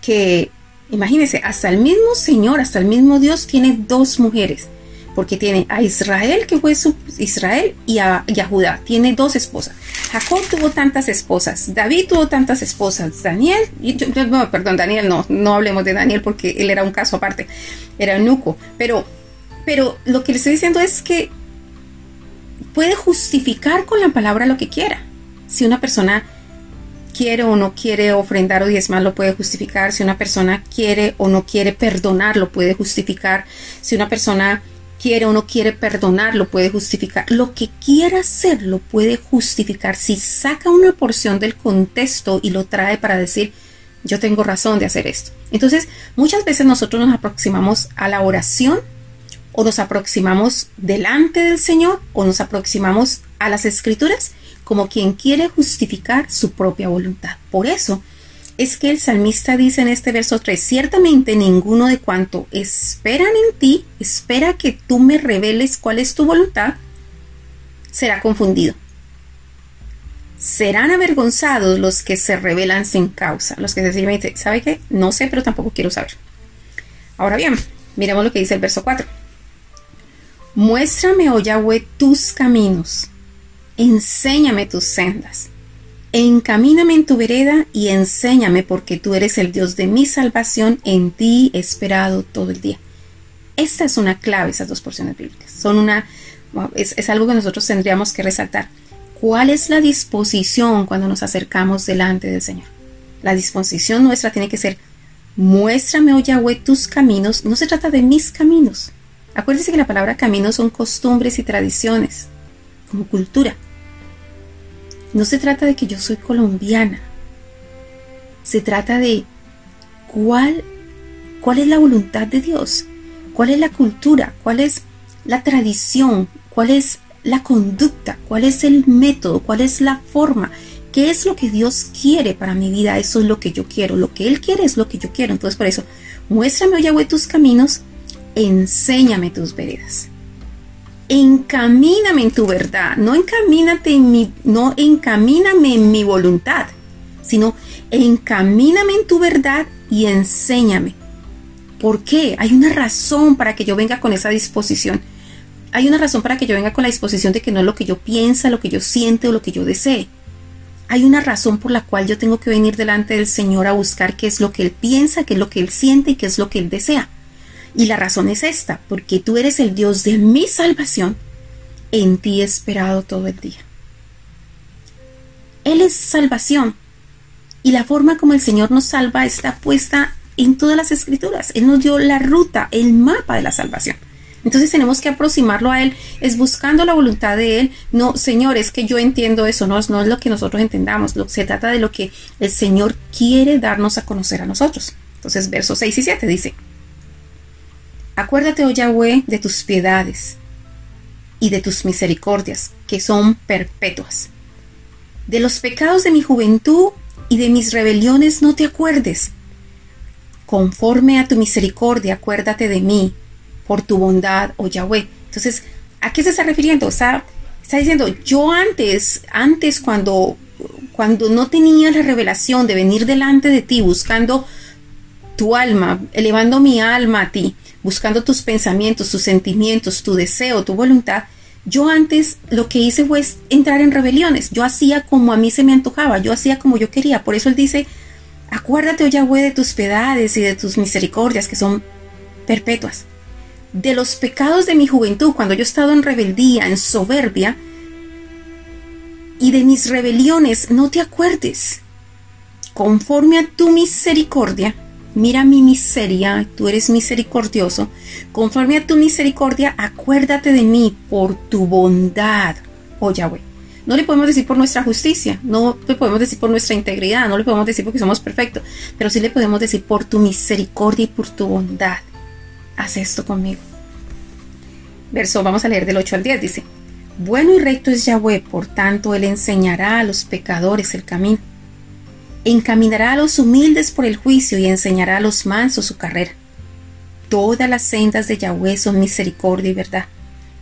que, 0.00 0.50
imagínese, 0.90 1.42
hasta 1.44 1.68
el 1.68 1.78
mismo 1.78 2.14
Señor, 2.14 2.60
hasta 2.60 2.78
el 2.78 2.86
mismo 2.86 3.20
Dios 3.20 3.46
tiene 3.46 3.76
dos 3.86 4.18
mujeres 4.18 4.68
porque 5.14 5.36
tiene 5.36 5.66
a 5.68 5.82
Israel, 5.82 6.46
que 6.46 6.58
fue 6.58 6.74
su 6.74 6.94
Israel, 7.18 7.74
y 7.86 7.98
a, 7.98 8.24
Judá. 8.48 8.80
Tiene 8.84 9.12
dos 9.12 9.36
esposas. 9.36 9.74
Jacob 10.12 10.40
tuvo 10.50 10.70
tantas 10.70 11.08
esposas, 11.08 11.74
David 11.74 12.06
tuvo 12.08 12.28
tantas 12.28 12.62
esposas, 12.62 13.22
Daniel, 13.22 13.60
y, 13.80 13.94
no, 13.94 14.50
perdón, 14.50 14.76
Daniel 14.76 15.08
no, 15.08 15.24
no 15.28 15.54
hablemos 15.54 15.84
de 15.84 15.92
Daniel 15.92 16.22
porque 16.22 16.50
él 16.58 16.70
era 16.70 16.82
un 16.82 16.90
caso 16.90 17.16
aparte, 17.16 17.46
era 17.98 18.16
eunuco, 18.16 18.56
pero, 18.76 19.04
pero 19.64 19.98
lo 20.04 20.24
que 20.24 20.32
le 20.32 20.38
estoy 20.38 20.52
diciendo 20.52 20.80
es 20.80 21.02
que 21.02 21.30
puede 22.74 22.94
justificar 22.94 23.84
con 23.84 24.00
la 24.00 24.10
palabra 24.10 24.46
lo 24.46 24.56
que 24.56 24.68
quiera. 24.68 25.02
Si 25.46 25.64
una 25.64 25.80
persona 25.80 26.24
quiere 27.16 27.42
o 27.42 27.56
no 27.56 27.74
quiere 27.74 28.12
ofrendar 28.12 28.62
o 28.62 28.66
diezmar, 28.66 29.02
lo 29.02 29.14
puede 29.14 29.32
justificar. 29.32 29.92
Si 29.92 30.02
una 30.02 30.16
persona 30.16 30.62
quiere 30.74 31.14
o 31.18 31.28
no 31.28 31.44
quiere 31.44 31.72
perdonar, 31.72 32.36
lo 32.36 32.50
puede 32.50 32.74
justificar. 32.74 33.44
Si 33.80 33.94
una 33.94 34.08
persona 34.08 34.62
quiere 35.00 35.26
o 35.26 35.32
no 35.32 35.46
quiere 35.46 35.72
perdonar, 35.72 36.34
lo 36.34 36.48
puede 36.48 36.70
justificar. 36.70 37.24
Lo 37.30 37.54
que 37.54 37.70
quiera 37.84 38.20
hacer, 38.20 38.62
lo 38.62 38.78
puede 38.78 39.16
justificar. 39.16 39.96
Si 39.96 40.16
saca 40.16 40.70
una 40.70 40.92
porción 40.92 41.38
del 41.38 41.56
contexto 41.56 42.40
y 42.42 42.50
lo 42.50 42.66
trae 42.66 42.98
para 42.98 43.16
decir, 43.16 43.52
yo 44.04 44.20
tengo 44.20 44.44
razón 44.44 44.78
de 44.78 44.86
hacer 44.86 45.06
esto. 45.06 45.32
Entonces, 45.50 45.88
muchas 46.16 46.44
veces 46.44 46.66
nosotros 46.66 47.04
nos 47.04 47.14
aproximamos 47.14 47.88
a 47.96 48.08
la 48.08 48.20
oración 48.22 48.80
O 49.52 49.64
nos 49.64 49.80
aproximamos 49.80 50.68
delante 50.76 51.40
del 51.40 51.58
Señor 51.58 52.00
o 52.12 52.24
nos 52.24 52.40
aproximamos 52.40 53.22
a 53.40 53.48
las 53.48 53.64
escrituras 53.64 54.30
como 54.62 54.88
quien 54.88 55.14
quiere 55.14 55.48
justificar 55.48 56.30
su 56.30 56.52
propia 56.52 56.88
voluntad. 56.88 57.36
Por 57.50 57.66
eso 57.66 58.00
es 58.60 58.76
que 58.76 58.90
el 58.90 59.00
salmista 59.00 59.56
dice 59.56 59.80
en 59.80 59.88
este 59.88 60.12
verso 60.12 60.38
3, 60.38 60.62
ciertamente 60.62 61.34
ninguno 61.34 61.86
de 61.86 61.98
cuanto 61.98 62.46
esperan 62.50 63.30
en 63.48 63.58
ti, 63.58 63.86
espera 63.98 64.58
que 64.58 64.78
tú 64.86 64.98
me 64.98 65.16
reveles 65.16 65.78
cuál 65.78 65.98
es 65.98 66.14
tu 66.14 66.26
voluntad, 66.26 66.74
será 67.90 68.20
confundido. 68.20 68.74
Serán 70.36 70.90
avergonzados 70.90 71.78
los 71.78 72.02
que 72.02 72.18
se 72.18 72.36
revelan 72.36 72.84
sin 72.84 73.08
causa, 73.08 73.54
los 73.58 73.74
que 73.74 73.80
sencillamente, 73.80 74.36
¿sabe 74.36 74.60
qué? 74.60 74.78
No 74.90 75.10
sé, 75.10 75.28
pero 75.28 75.42
tampoco 75.42 75.70
quiero 75.70 75.90
saber. 75.90 76.18
Ahora 77.16 77.38
bien, 77.38 77.56
miremos 77.96 78.24
lo 78.24 78.30
que 78.30 78.40
dice 78.40 78.56
el 78.56 78.60
verso 78.60 78.84
4. 78.84 79.06
Muéstrame, 80.54 81.30
oh 81.30 81.38
Yahweh, 81.38 81.86
tus 81.96 82.34
caminos, 82.34 83.08
enséñame 83.78 84.66
tus 84.66 84.84
sendas 84.84 85.48
Encamíname 86.12 86.94
en 86.94 87.06
tu 87.06 87.16
vereda 87.16 87.66
y 87.72 87.88
enséñame 87.88 88.64
porque 88.64 88.98
tú 88.98 89.14
eres 89.14 89.38
el 89.38 89.52
Dios 89.52 89.76
de 89.76 89.86
mi 89.86 90.06
salvación, 90.06 90.80
en 90.84 91.12
ti 91.12 91.50
esperado 91.54 92.24
todo 92.24 92.50
el 92.50 92.60
día. 92.60 92.78
Esta 93.56 93.84
es 93.84 93.96
una 93.96 94.18
clave, 94.18 94.50
esas 94.50 94.66
dos 94.66 94.80
porciones 94.80 95.16
bíblicas. 95.16 95.52
Son 95.52 95.76
una, 95.76 96.06
es, 96.74 97.10
algo 97.10 97.28
que 97.28 97.34
nosotros 97.34 97.64
tendríamos 97.64 98.12
que 98.12 98.24
resaltar. 98.24 98.68
¿Cuál 99.20 99.50
es 99.50 99.70
la 99.70 99.80
disposición 99.80 100.86
cuando 100.86 101.06
nos 101.06 101.22
acercamos 101.22 101.86
delante 101.86 102.26
del 102.26 102.42
Señor? 102.42 102.66
La 103.22 103.34
disposición 103.34 104.02
nuestra 104.02 104.32
tiene 104.32 104.48
que 104.48 104.56
ser, 104.56 104.78
muéstrame, 105.36 106.14
oh 106.14 106.18
Yahweh, 106.18 106.56
tus 106.56 106.88
caminos. 106.88 107.44
No 107.44 107.54
se 107.54 107.68
trata 107.68 107.90
de 107.90 108.02
mis 108.02 108.32
caminos. 108.32 108.90
Acuérdese 109.34 109.70
que 109.70 109.78
la 109.78 109.86
palabra 109.86 110.16
caminos 110.16 110.56
son 110.56 110.70
costumbres 110.70 111.38
y 111.38 111.44
tradiciones, 111.44 112.26
como 112.90 113.06
cultura. 113.06 113.54
No 115.12 115.24
se 115.24 115.38
trata 115.38 115.66
de 115.66 115.74
que 115.74 115.86
yo 115.86 115.98
soy 115.98 116.16
colombiana. 116.16 117.00
Se 118.42 118.60
trata 118.60 118.98
de 118.98 119.24
cuál, 120.12 120.62
cuál 121.40 121.58
es 121.58 121.66
la 121.66 121.78
voluntad 121.78 122.26
de 122.26 122.40
Dios, 122.40 122.84
cuál 123.34 123.50
es 123.50 123.58
la 123.58 123.70
cultura, 123.70 124.34
cuál 124.42 124.60
es 124.60 124.82
la 125.24 125.42
tradición, 125.42 126.28
cuál 126.48 126.70
es 126.70 127.00
la 127.22 127.42
conducta, 127.42 128.18
cuál 128.28 128.44
es 128.44 128.64
el 128.64 128.86
método, 128.86 129.40
cuál 129.40 129.60
es 129.60 129.80
la 129.80 130.00
forma, 130.12 130.50
qué 130.92 131.10
es 131.10 131.26
lo 131.26 131.36
que 131.36 131.50
Dios 131.50 131.90
quiere 132.00 132.34
para 132.34 132.54
mi 132.54 132.70
vida, 132.70 132.98
eso 132.98 133.20
es 133.20 133.26
lo 133.26 133.40
que 133.40 133.52
yo 133.52 133.64
quiero, 133.64 133.96
lo 133.96 134.14
que 134.14 134.26
Él 134.26 134.40
quiere 134.40 134.64
es 134.64 134.76
lo 134.76 134.88
que 134.88 134.98
yo 134.98 135.12
quiero. 135.12 135.32
Entonces 135.32 135.56
por 135.56 135.66
eso, 135.66 135.84
muéstrame, 136.28 136.76
oh 136.76 136.78
Yahweh, 136.78 137.04
tus 137.04 137.26
caminos, 137.26 137.82
enséñame 138.36 139.30
tus 139.30 139.54
veredas 139.54 140.08
encamíname 141.10 142.22
en 142.22 142.30
tu 142.30 142.46
verdad, 142.46 142.96
no 142.96 143.16
encamínate 143.16 143.90
en 143.90 144.12
mi, 144.12 144.32
no 144.44 144.74
encamíname 144.76 145.74
en 145.74 145.90
mi 145.90 146.04
voluntad, 146.04 146.66
sino 147.20 147.54
encamíname 147.90 148.94
en 148.94 149.06
tu 149.08 149.18
verdad 149.18 149.66
y 149.90 150.06
enséñame. 150.06 150.94
¿Por 151.80 152.04
qué? 152.04 152.36
Hay 152.38 152.52
una 152.52 152.72
razón 152.72 153.34
para 153.34 153.56
que 153.56 153.64
yo 153.64 153.74
venga 153.74 153.98
con 153.98 154.12
esa 154.12 154.28
disposición. 154.28 155.00
Hay 155.72 155.88
una 155.88 155.98
razón 155.98 156.22
para 156.22 156.38
que 156.38 156.46
yo 156.46 156.54
venga 156.54 156.72
con 156.72 156.82
la 156.82 156.88
disposición 156.88 157.32
de 157.32 157.42
que 157.42 157.50
no 157.50 157.58
es 157.58 157.66
lo 157.66 157.74
que 157.74 157.84
yo 157.84 157.98
piensa, 157.98 158.48
lo 158.48 158.60
que 158.60 158.68
yo 158.68 158.80
siente 158.80 159.26
o 159.28 159.32
lo 159.32 159.42
que 159.42 159.50
yo 159.50 159.64
desee. 159.64 160.06
Hay 160.86 161.02
una 161.04 161.20
razón 161.20 161.58
por 161.58 161.72
la 161.72 161.82
cual 161.82 162.06
yo 162.06 162.18
tengo 162.18 162.38
que 162.38 162.50
venir 162.50 162.76
delante 162.76 163.14
del 163.16 163.26
Señor 163.26 163.66
a 163.66 163.72
buscar 163.72 164.16
qué 164.16 164.28
es 164.28 164.40
lo 164.40 164.52
que 164.52 164.62
Él 164.62 164.70
piensa, 164.70 165.24
qué 165.24 165.34
es 165.34 165.40
lo 165.40 165.50
que 165.50 165.58
Él 165.58 165.70
siente 165.70 166.12
y 166.12 166.14
qué 166.14 166.26
es 166.26 166.38
lo 166.38 166.50
que 166.50 166.60
Él 166.60 166.70
desea. 166.70 167.08
Y 167.74 167.86
la 167.86 167.96
razón 167.96 168.28
es 168.28 168.42
esta, 168.42 168.80
porque 168.88 169.20
tú 169.20 169.36
eres 169.36 169.60
el 169.60 169.74
Dios 169.74 170.02
de 170.04 170.18
mi 170.18 170.46
salvación, 170.46 171.16
en 171.92 172.18
ti 172.18 172.40
he 172.40 172.44
esperado 172.44 173.02
todo 173.02 173.26
el 173.26 173.36
día. 173.36 173.58
Él 175.64 175.80
es 175.80 175.94
salvación. 175.94 176.74
Y 177.62 177.72
la 177.72 177.84
forma 177.84 178.16
como 178.16 178.32
el 178.32 178.40
Señor 178.40 178.70
nos 178.70 178.86
salva 178.86 179.26
está 179.26 179.56
puesta 179.56 180.14
en 180.36 180.56
todas 180.56 180.76
las 180.76 180.90
escrituras. 180.90 181.52
Él 181.54 181.66
nos 181.66 181.80
dio 181.80 181.98
la 181.98 182.18
ruta, 182.18 182.68
el 182.70 182.94
mapa 182.94 183.36
de 183.36 183.42
la 183.42 183.52
salvación. 183.52 183.96
Entonces 184.42 184.70
tenemos 184.70 185.02
que 185.02 185.10
aproximarlo 185.10 185.70
a 185.70 185.82
Él, 185.82 185.94
es 186.20 186.38
buscando 186.38 186.86
la 186.86 186.94
voluntad 186.94 187.36
de 187.36 187.60
Él. 187.60 187.72
No, 187.92 188.16
Señor, 188.16 188.56
es 188.56 188.72
que 188.72 188.86
yo 188.86 188.96
entiendo 188.98 189.46
eso, 189.46 189.66
no, 189.66 189.78
no 189.88 190.00
es 190.00 190.08
lo 190.08 190.18
que 190.18 190.30
nosotros 190.30 190.62
entendamos, 190.62 191.14
lo, 191.14 191.28
se 191.28 191.44
trata 191.44 191.68
de 191.68 191.78
lo 191.78 191.92
que 191.92 192.10
el 192.38 192.50
Señor 192.50 192.96
quiere 193.16 193.58
darnos 193.58 193.98
a 193.98 194.06
conocer 194.06 194.40
a 194.40 194.46
nosotros. 194.46 194.94
Entonces, 195.16 195.50
versos 195.50 195.78
6 195.80 195.98
y 195.98 196.02
7 196.02 196.26
dice, 196.26 196.54
Acuérdate, 198.16 198.64
oh 198.64 198.70
Yahweh, 198.70 199.24
de 199.26 199.38
tus 199.38 199.64
piedades 199.64 200.36
y 201.38 201.50
de 201.50 201.60
tus 201.60 201.84
misericordias, 201.84 202.72
que 202.86 203.00
son 203.00 203.34
perpetuas. 203.34 204.28
De 205.26 205.40
los 205.40 205.60
pecados 205.60 206.04
de 206.04 206.10
mi 206.10 206.22
juventud 206.22 206.90
y 207.28 207.38
de 207.38 207.48
mis 207.48 207.72
rebeliones 207.72 208.42
no 208.42 208.54
te 208.54 208.66
acuerdes. 208.66 209.30
Conforme 210.44 211.18
a 211.18 211.28
tu 211.28 211.36
misericordia, 211.36 212.14
acuérdate 212.14 212.68
de 212.68 212.80
mí, 212.80 213.14
por 213.66 213.82
tu 213.82 213.98
bondad, 213.98 214.52
oh 214.56 214.66
Yahweh. 214.66 215.06
Entonces, 215.26 215.62
¿a 216.00 216.12
qué 216.12 216.22
se 216.22 216.30
está 216.30 216.42
refiriendo? 216.42 216.88
está 216.88 217.22
diciendo, 217.78 218.08
yo 218.24 218.50
antes, 218.50 219.22
antes 219.30 219.80
cuando, 219.80 220.36
cuando 220.92 221.28
no 221.28 221.48
tenía 221.48 221.92
la 221.92 222.02
revelación 222.02 222.66
de 222.66 222.74
venir 222.74 223.06
delante 223.06 223.48
de 223.48 223.62
ti 223.62 223.80
buscando 223.80 224.44
tu 225.36 225.54
alma, 225.54 226.00
elevando 226.12 226.58
mi 226.58 226.80
alma 226.80 227.22
a 227.22 227.30
ti, 227.30 227.54
buscando 227.82 228.24
tus 228.24 228.42
pensamientos, 228.42 229.10
tus 229.10 229.22
sentimientos, 229.22 230.02
tu 230.02 230.14
deseo, 230.14 230.64
tu 230.64 230.74
voluntad, 230.74 231.24
yo 231.64 231.88
antes 231.88 232.38
lo 232.50 232.68
que 232.68 232.78
hice 232.78 233.04
fue 233.04 233.22
entrar 233.50 233.80
en 233.80 233.92
rebeliones. 233.92 234.50
Yo 234.50 234.64
hacía 234.64 235.04
como 235.04 235.32
a 235.32 235.36
mí 235.36 235.50
se 235.50 235.64
me 235.64 235.72
antojaba, 235.72 236.18
yo 236.18 236.32
hacía 236.32 236.58
como 236.58 236.76
yo 236.76 236.90
quería. 236.90 237.22
Por 237.22 237.34
eso 237.34 237.48
él 237.48 237.54
dice, 237.54 237.86
acuérdate, 238.50 239.04
oh 239.04 239.08
Yahweh, 239.08 239.42
de 239.42 239.50
tus 239.50 239.74
piedades 239.74 240.36
y 240.36 240.40
de 240.40 240.56
tus 240.56 240.78
misericordias 240.78 241.48
que 241.48 241.56
son 241.56 241.82
perpetuas. 242.46 243.04
De 243.72 243.94
los 243.94 244.16
pecados 244.16 244.66
de 244.66 244.74
mi 244.74 244.86
juventud, 244.86 245.32
cuando 245.34 245.54
yo 245.54 245.60
he 245.60 245.62
estado 245.62 245.92
en 245.92 246.02
rebeldía, 246.02 246.66
en 246.66 246.76
soberbia, 246.76 247.56
y 249.38 249.52
de 249.52 249.64
mis 249.64 249.88
rebeliones, 249.88 250.70
no 250.70 250.90
te 250.90 251.00
acuerdes. 251.00 251.80
Conforme 252.74 253.38
a 253.38 253.46
tu 253.48 253.70
misericordia, 253.70 254.74
Mira 255.14 255.44
mi 255.44 255.60
miseria, 255.60 256.46
tú 256.56 256.68
eres 256.68 256.88
misericordioso. 256.88 257.88
Conforme 258.30 258.76
a 258.76 258.86
tu 258.86 258.96
misericordia, 258.96 259.74
acuérdate 259.76 260.52
de 260.52 260.62
mí 260.62 260.96
por 261.08 261.34
tu 261.34 261.66
bondad, 261.66 262.56
oh 263.00 263.10
Yahweh. 263.10 263.40
No 263.86 263.96
le 263.96 264.04
podemos 264.04 264.28
decir 264.28 264.46
por 264.46 264.56
nuestra 264.56 264.84
justicia, 264.84 265.40
no 265.42 265.76
le 265.88 265.96
podemos 265.96 266.20
decir 266.20 266.38
por 266.38 266.50
nuestra 266.50 266.76
integridad, 266.76 267.28
no 267.28 267.36
le 267.36 267.44
podemos 267.44 267.66
decir 267.66 267.84
porque 267.84 267.98
somos 267.98 268.20
perfectos, 268.20 268.62
pero 268.96 269.10
sí 269.10 269.18
le 269.18 269.30
podemos 269.30 269.58
decir 269.58 269.82
por 269.82 270.04
tu 270.04 270.20
misericordia 270.20 271.04
y 271.04 271.08
por 271.08 271.28
tu 271.28 271.48
bondad. 271.48 271.98
Haz 272.76 272.96
esto 272.96 273.24
conmigo. 273.24 273.60
Verso, 275.10 275.42
vamos 275.42 275.64
a 275.64 275.68
leer 275.68 275.86
del 275.86 275.96
8 275.96 276.16
al 276.16 276.22
10, 276.22 276.40
dice, 276.40 276.62
Bueno 277.18 277.52
y 277.56 277.58
recto 277.58 277.90
es 277.90 278.04
Yahweh, 278.04 278.44
por 278.48 278.66
tanto 278.68 279.12
Él 279.14 279.24
enseñará 279.24 279.98
a 279.98 280.04
los 280.04 280.24
pecadores 280.24 280.94
el 280.94 281.04
camino 281.04 281.49
encaminará 282.44 283.12
a 283.12 283.16
los 283.16 283.38
humildes 283.38 283.90
por 283.90 284.04
el 284.04 284.16
juicio 284.16 284.58
y 284.58 284.66
enseñará 284.66 285.18
a 285.18 285.20
los 285.20 285.46
mansos 285.46 285.86
su 285.86 285.96
carrera. 285.96 286.32
Todas 287.28 287.68
las 287.68 287.82
sendas 287.82 288.28
de 288.28 288.38
Yahweh 288.38 288.76
son 288.76 288.98
misericordia 288.98 289.70
y 289.70 289.74
verdad 289.74 290.06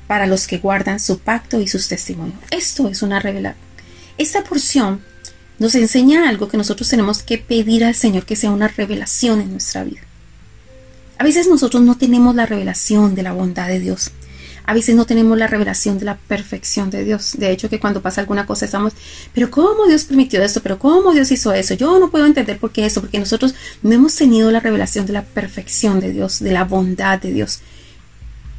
para 0.06 0.26
los 0.26 0.47
que 0.47 0.58
guardan 0.58 1.00
su 1.00 1.18
pacto 1.18 1.61
y 1.61 1.68
sus 1.68 1.87
testimonios. 1.87 2.38
Esto 2.50 2.88
es 2.88 3.02
una 3.02 3.20
revelación. 3.20 3.62
Esta 4.16 4.42
porción 4.42 5.02
nos 5.58 5.75
enseña 5.75 6.28
algo 6.28 6.49
que 6.49 6.56
nosotros 6.56 6.88
tenemos 6.88 7.23
que 7.23 7.38
pedir 7.38 7.85
al 7.85 7.94
Señor 7.94 8.25
que 8.25 8.37
sea 8.37 8.50
una 8.50 8.68
revelación 8.68 9.40
en 9.40 9.52
nuestra 9.52 9.85
vida. 9.85 10.00
A 11.18 11.25
veces 11.25 11.47
nosotros 11.49 11.82
no 11.82 11.97
tenemos 11.97 12.35
la 12.35 12.47
revelación 12.47 13.14
de 13.14 13.23
la 13.23 13.32
bondad 13.32 13.68
de 13.68 13.80
Dios 13.80 14.11
a 14.68 14.75
veces 14.75 14.94
no 14.94 15.06
tenemos 15.06 15.38
la 15.38 15.46
revelación 15.46 15.98
de 15.98 16.04
la 16.04 16.18
perfección 16.18 16.90
de 16.90 17.02
Dios. 17.02 17.37
De 17.38 17.50
hecho, 17.50 17.70
que 17.70 17.80
cuando 17.80 18.02
pasa 18.02 18.20
alguna 18.20 18.44
cosa 18.44 18.66
estamos, 18.66 18.92
pero 19.32 19.50
¿cómo 19.50 19.87
Dios 19.87 20.04
permitió 20.04 20.42
esto? 20.42 20.60
¿Pero 20.62 20.78
cómo 20.78 21.14
Dios 21.14 21.32
hizo 21.32 21.54
eso? 21.54 21.72
Yo 21.72 21.98
no 21.98 22.10
puedo 22.10 22.26
entender 22.26 22.58
por 22.58 22.70
qué 22.70 22.84
eso, 22.84 23.00
porque 23.00 23.18
nosotros 23.18 23.54
no 23.82 23.92
hemos 23.92 24.14
tenido 24.14 24.50
la 24.50 24.60
revelación 24.60 25.06
de 25.06 25.14
la 25.14 25.22
perfección 25.25 26.00
de 26.00 26.12
Dios, 26.12 26.40
de 26.40 26.52
la 26.52 26.64
bondad 26.64 27.18
de 27.18 27.32
Dios. 27.32 27.60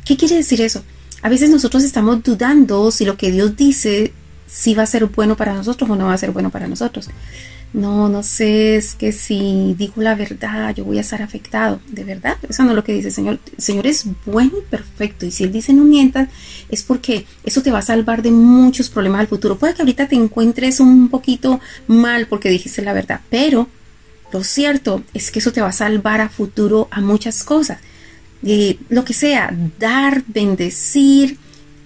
¿Qué 0.03 0.17
quiere 0.17 0.37
decir 0.37 0.61
eso? 0.61 0.83
A 1.21 1.29
veces 1.29 1.51
nosotros 1.51 1.83
estamos 1.83 2.23
dudando 2.23 2.89
si 2.89 3.05
lo 3.05 3.15
que 3.15 3.31
Dios 3.31 3.55
dice 3.55 4.11
si 4.47 4.73
va 4.73 4.81
a 4.81 4.87
ser 4.87 5.05
bueno 5.05 5.37
para 5.37 5.53
nosotros 5.53 5.87
o 5.91 5.95
no 5.95 6.07
va 6.07 6.13
a 6.13 6.17
ser 6.17 6.31
bueno 6.31 6.49
para 6.49 6.67
nosotros 6.67 7.07
no, 7.71 8.09
no 8.09 8.23
sé, 8.23 8.77
es 8.77 8.95
que 8.95 9.11
si 9.11 9.75
digo 9.77 10.01
la 10.01 10.15
verdad 10.15 10.73
yo 10.75 10.85
voy 10.85 10.97
a 10.97 11.01
estar 11.01 11.21
afectado. 11.21 11.79
De 11.87 12.03
verdad, 12.03 12.37
eso 12.47 12.63
no 12.63 12.71
es 12.71 12.75
lo 12.75 12.83
que 12.83 12.93
dice 12.93 13.09
el 13.09 13.13
Señor. 13.13 13.39
El 13.57 13.63
Señor 13.63 13.87
es 13.87 14.05
bueno 14.25 14.53
y 14.57 14.69
perfecto. 14.69 15.25
Y 15.25 15.31
si 15.31 15.43
Él 15.43 15.51
dice 15.51 15.73
no 15.73 15.83
mientas, 15.83 16.29
es 16.69 16.81
porque 16.81 17.25
eso 17.43 17.61
te 17.61 17.71
va 17.71 17.79
a 17.79 17.83
salvar 17.83 18.23
de 18.23 18.31
muchos 18.31 18.89
problemas 18.89 19.21
al 19.21 19.27
futuro. 19.27 19.57
Puede 19.57 19.75
que 19.75 19.83
ahorita 19.83 20.07
te 20.07 20.15
encuentres 20.15 20.79
un 20.79 21.09
poquito 21.09 21.59
mal 21.87 22.27
porque 22.27 22.49
dijiste 22.49 22.81
la 22.81 22.93
verdad, 22.93 23.21
pero 23.29 23.67
lo 24.33 24.43
cierto 24.43 25.03
es 25.13 25.29
que 25.29 25.39
eso 25.39 25.51
te 25.51 25.61
va 25.61 25.69
a 25.69 25.71
salvar 25.71 26.21
a 26.21 26.29
futuro 26.29 26.87
a 26.91 27.01
muchas 27.01 27.43
cosas. 27.43 27.79
eh, 28.43 28.77
lo 28.89 29.03
que 29.05 29.13
sea, 29.13 29.55
dar, 29.77 30.23
bendecir, 30.27 31.37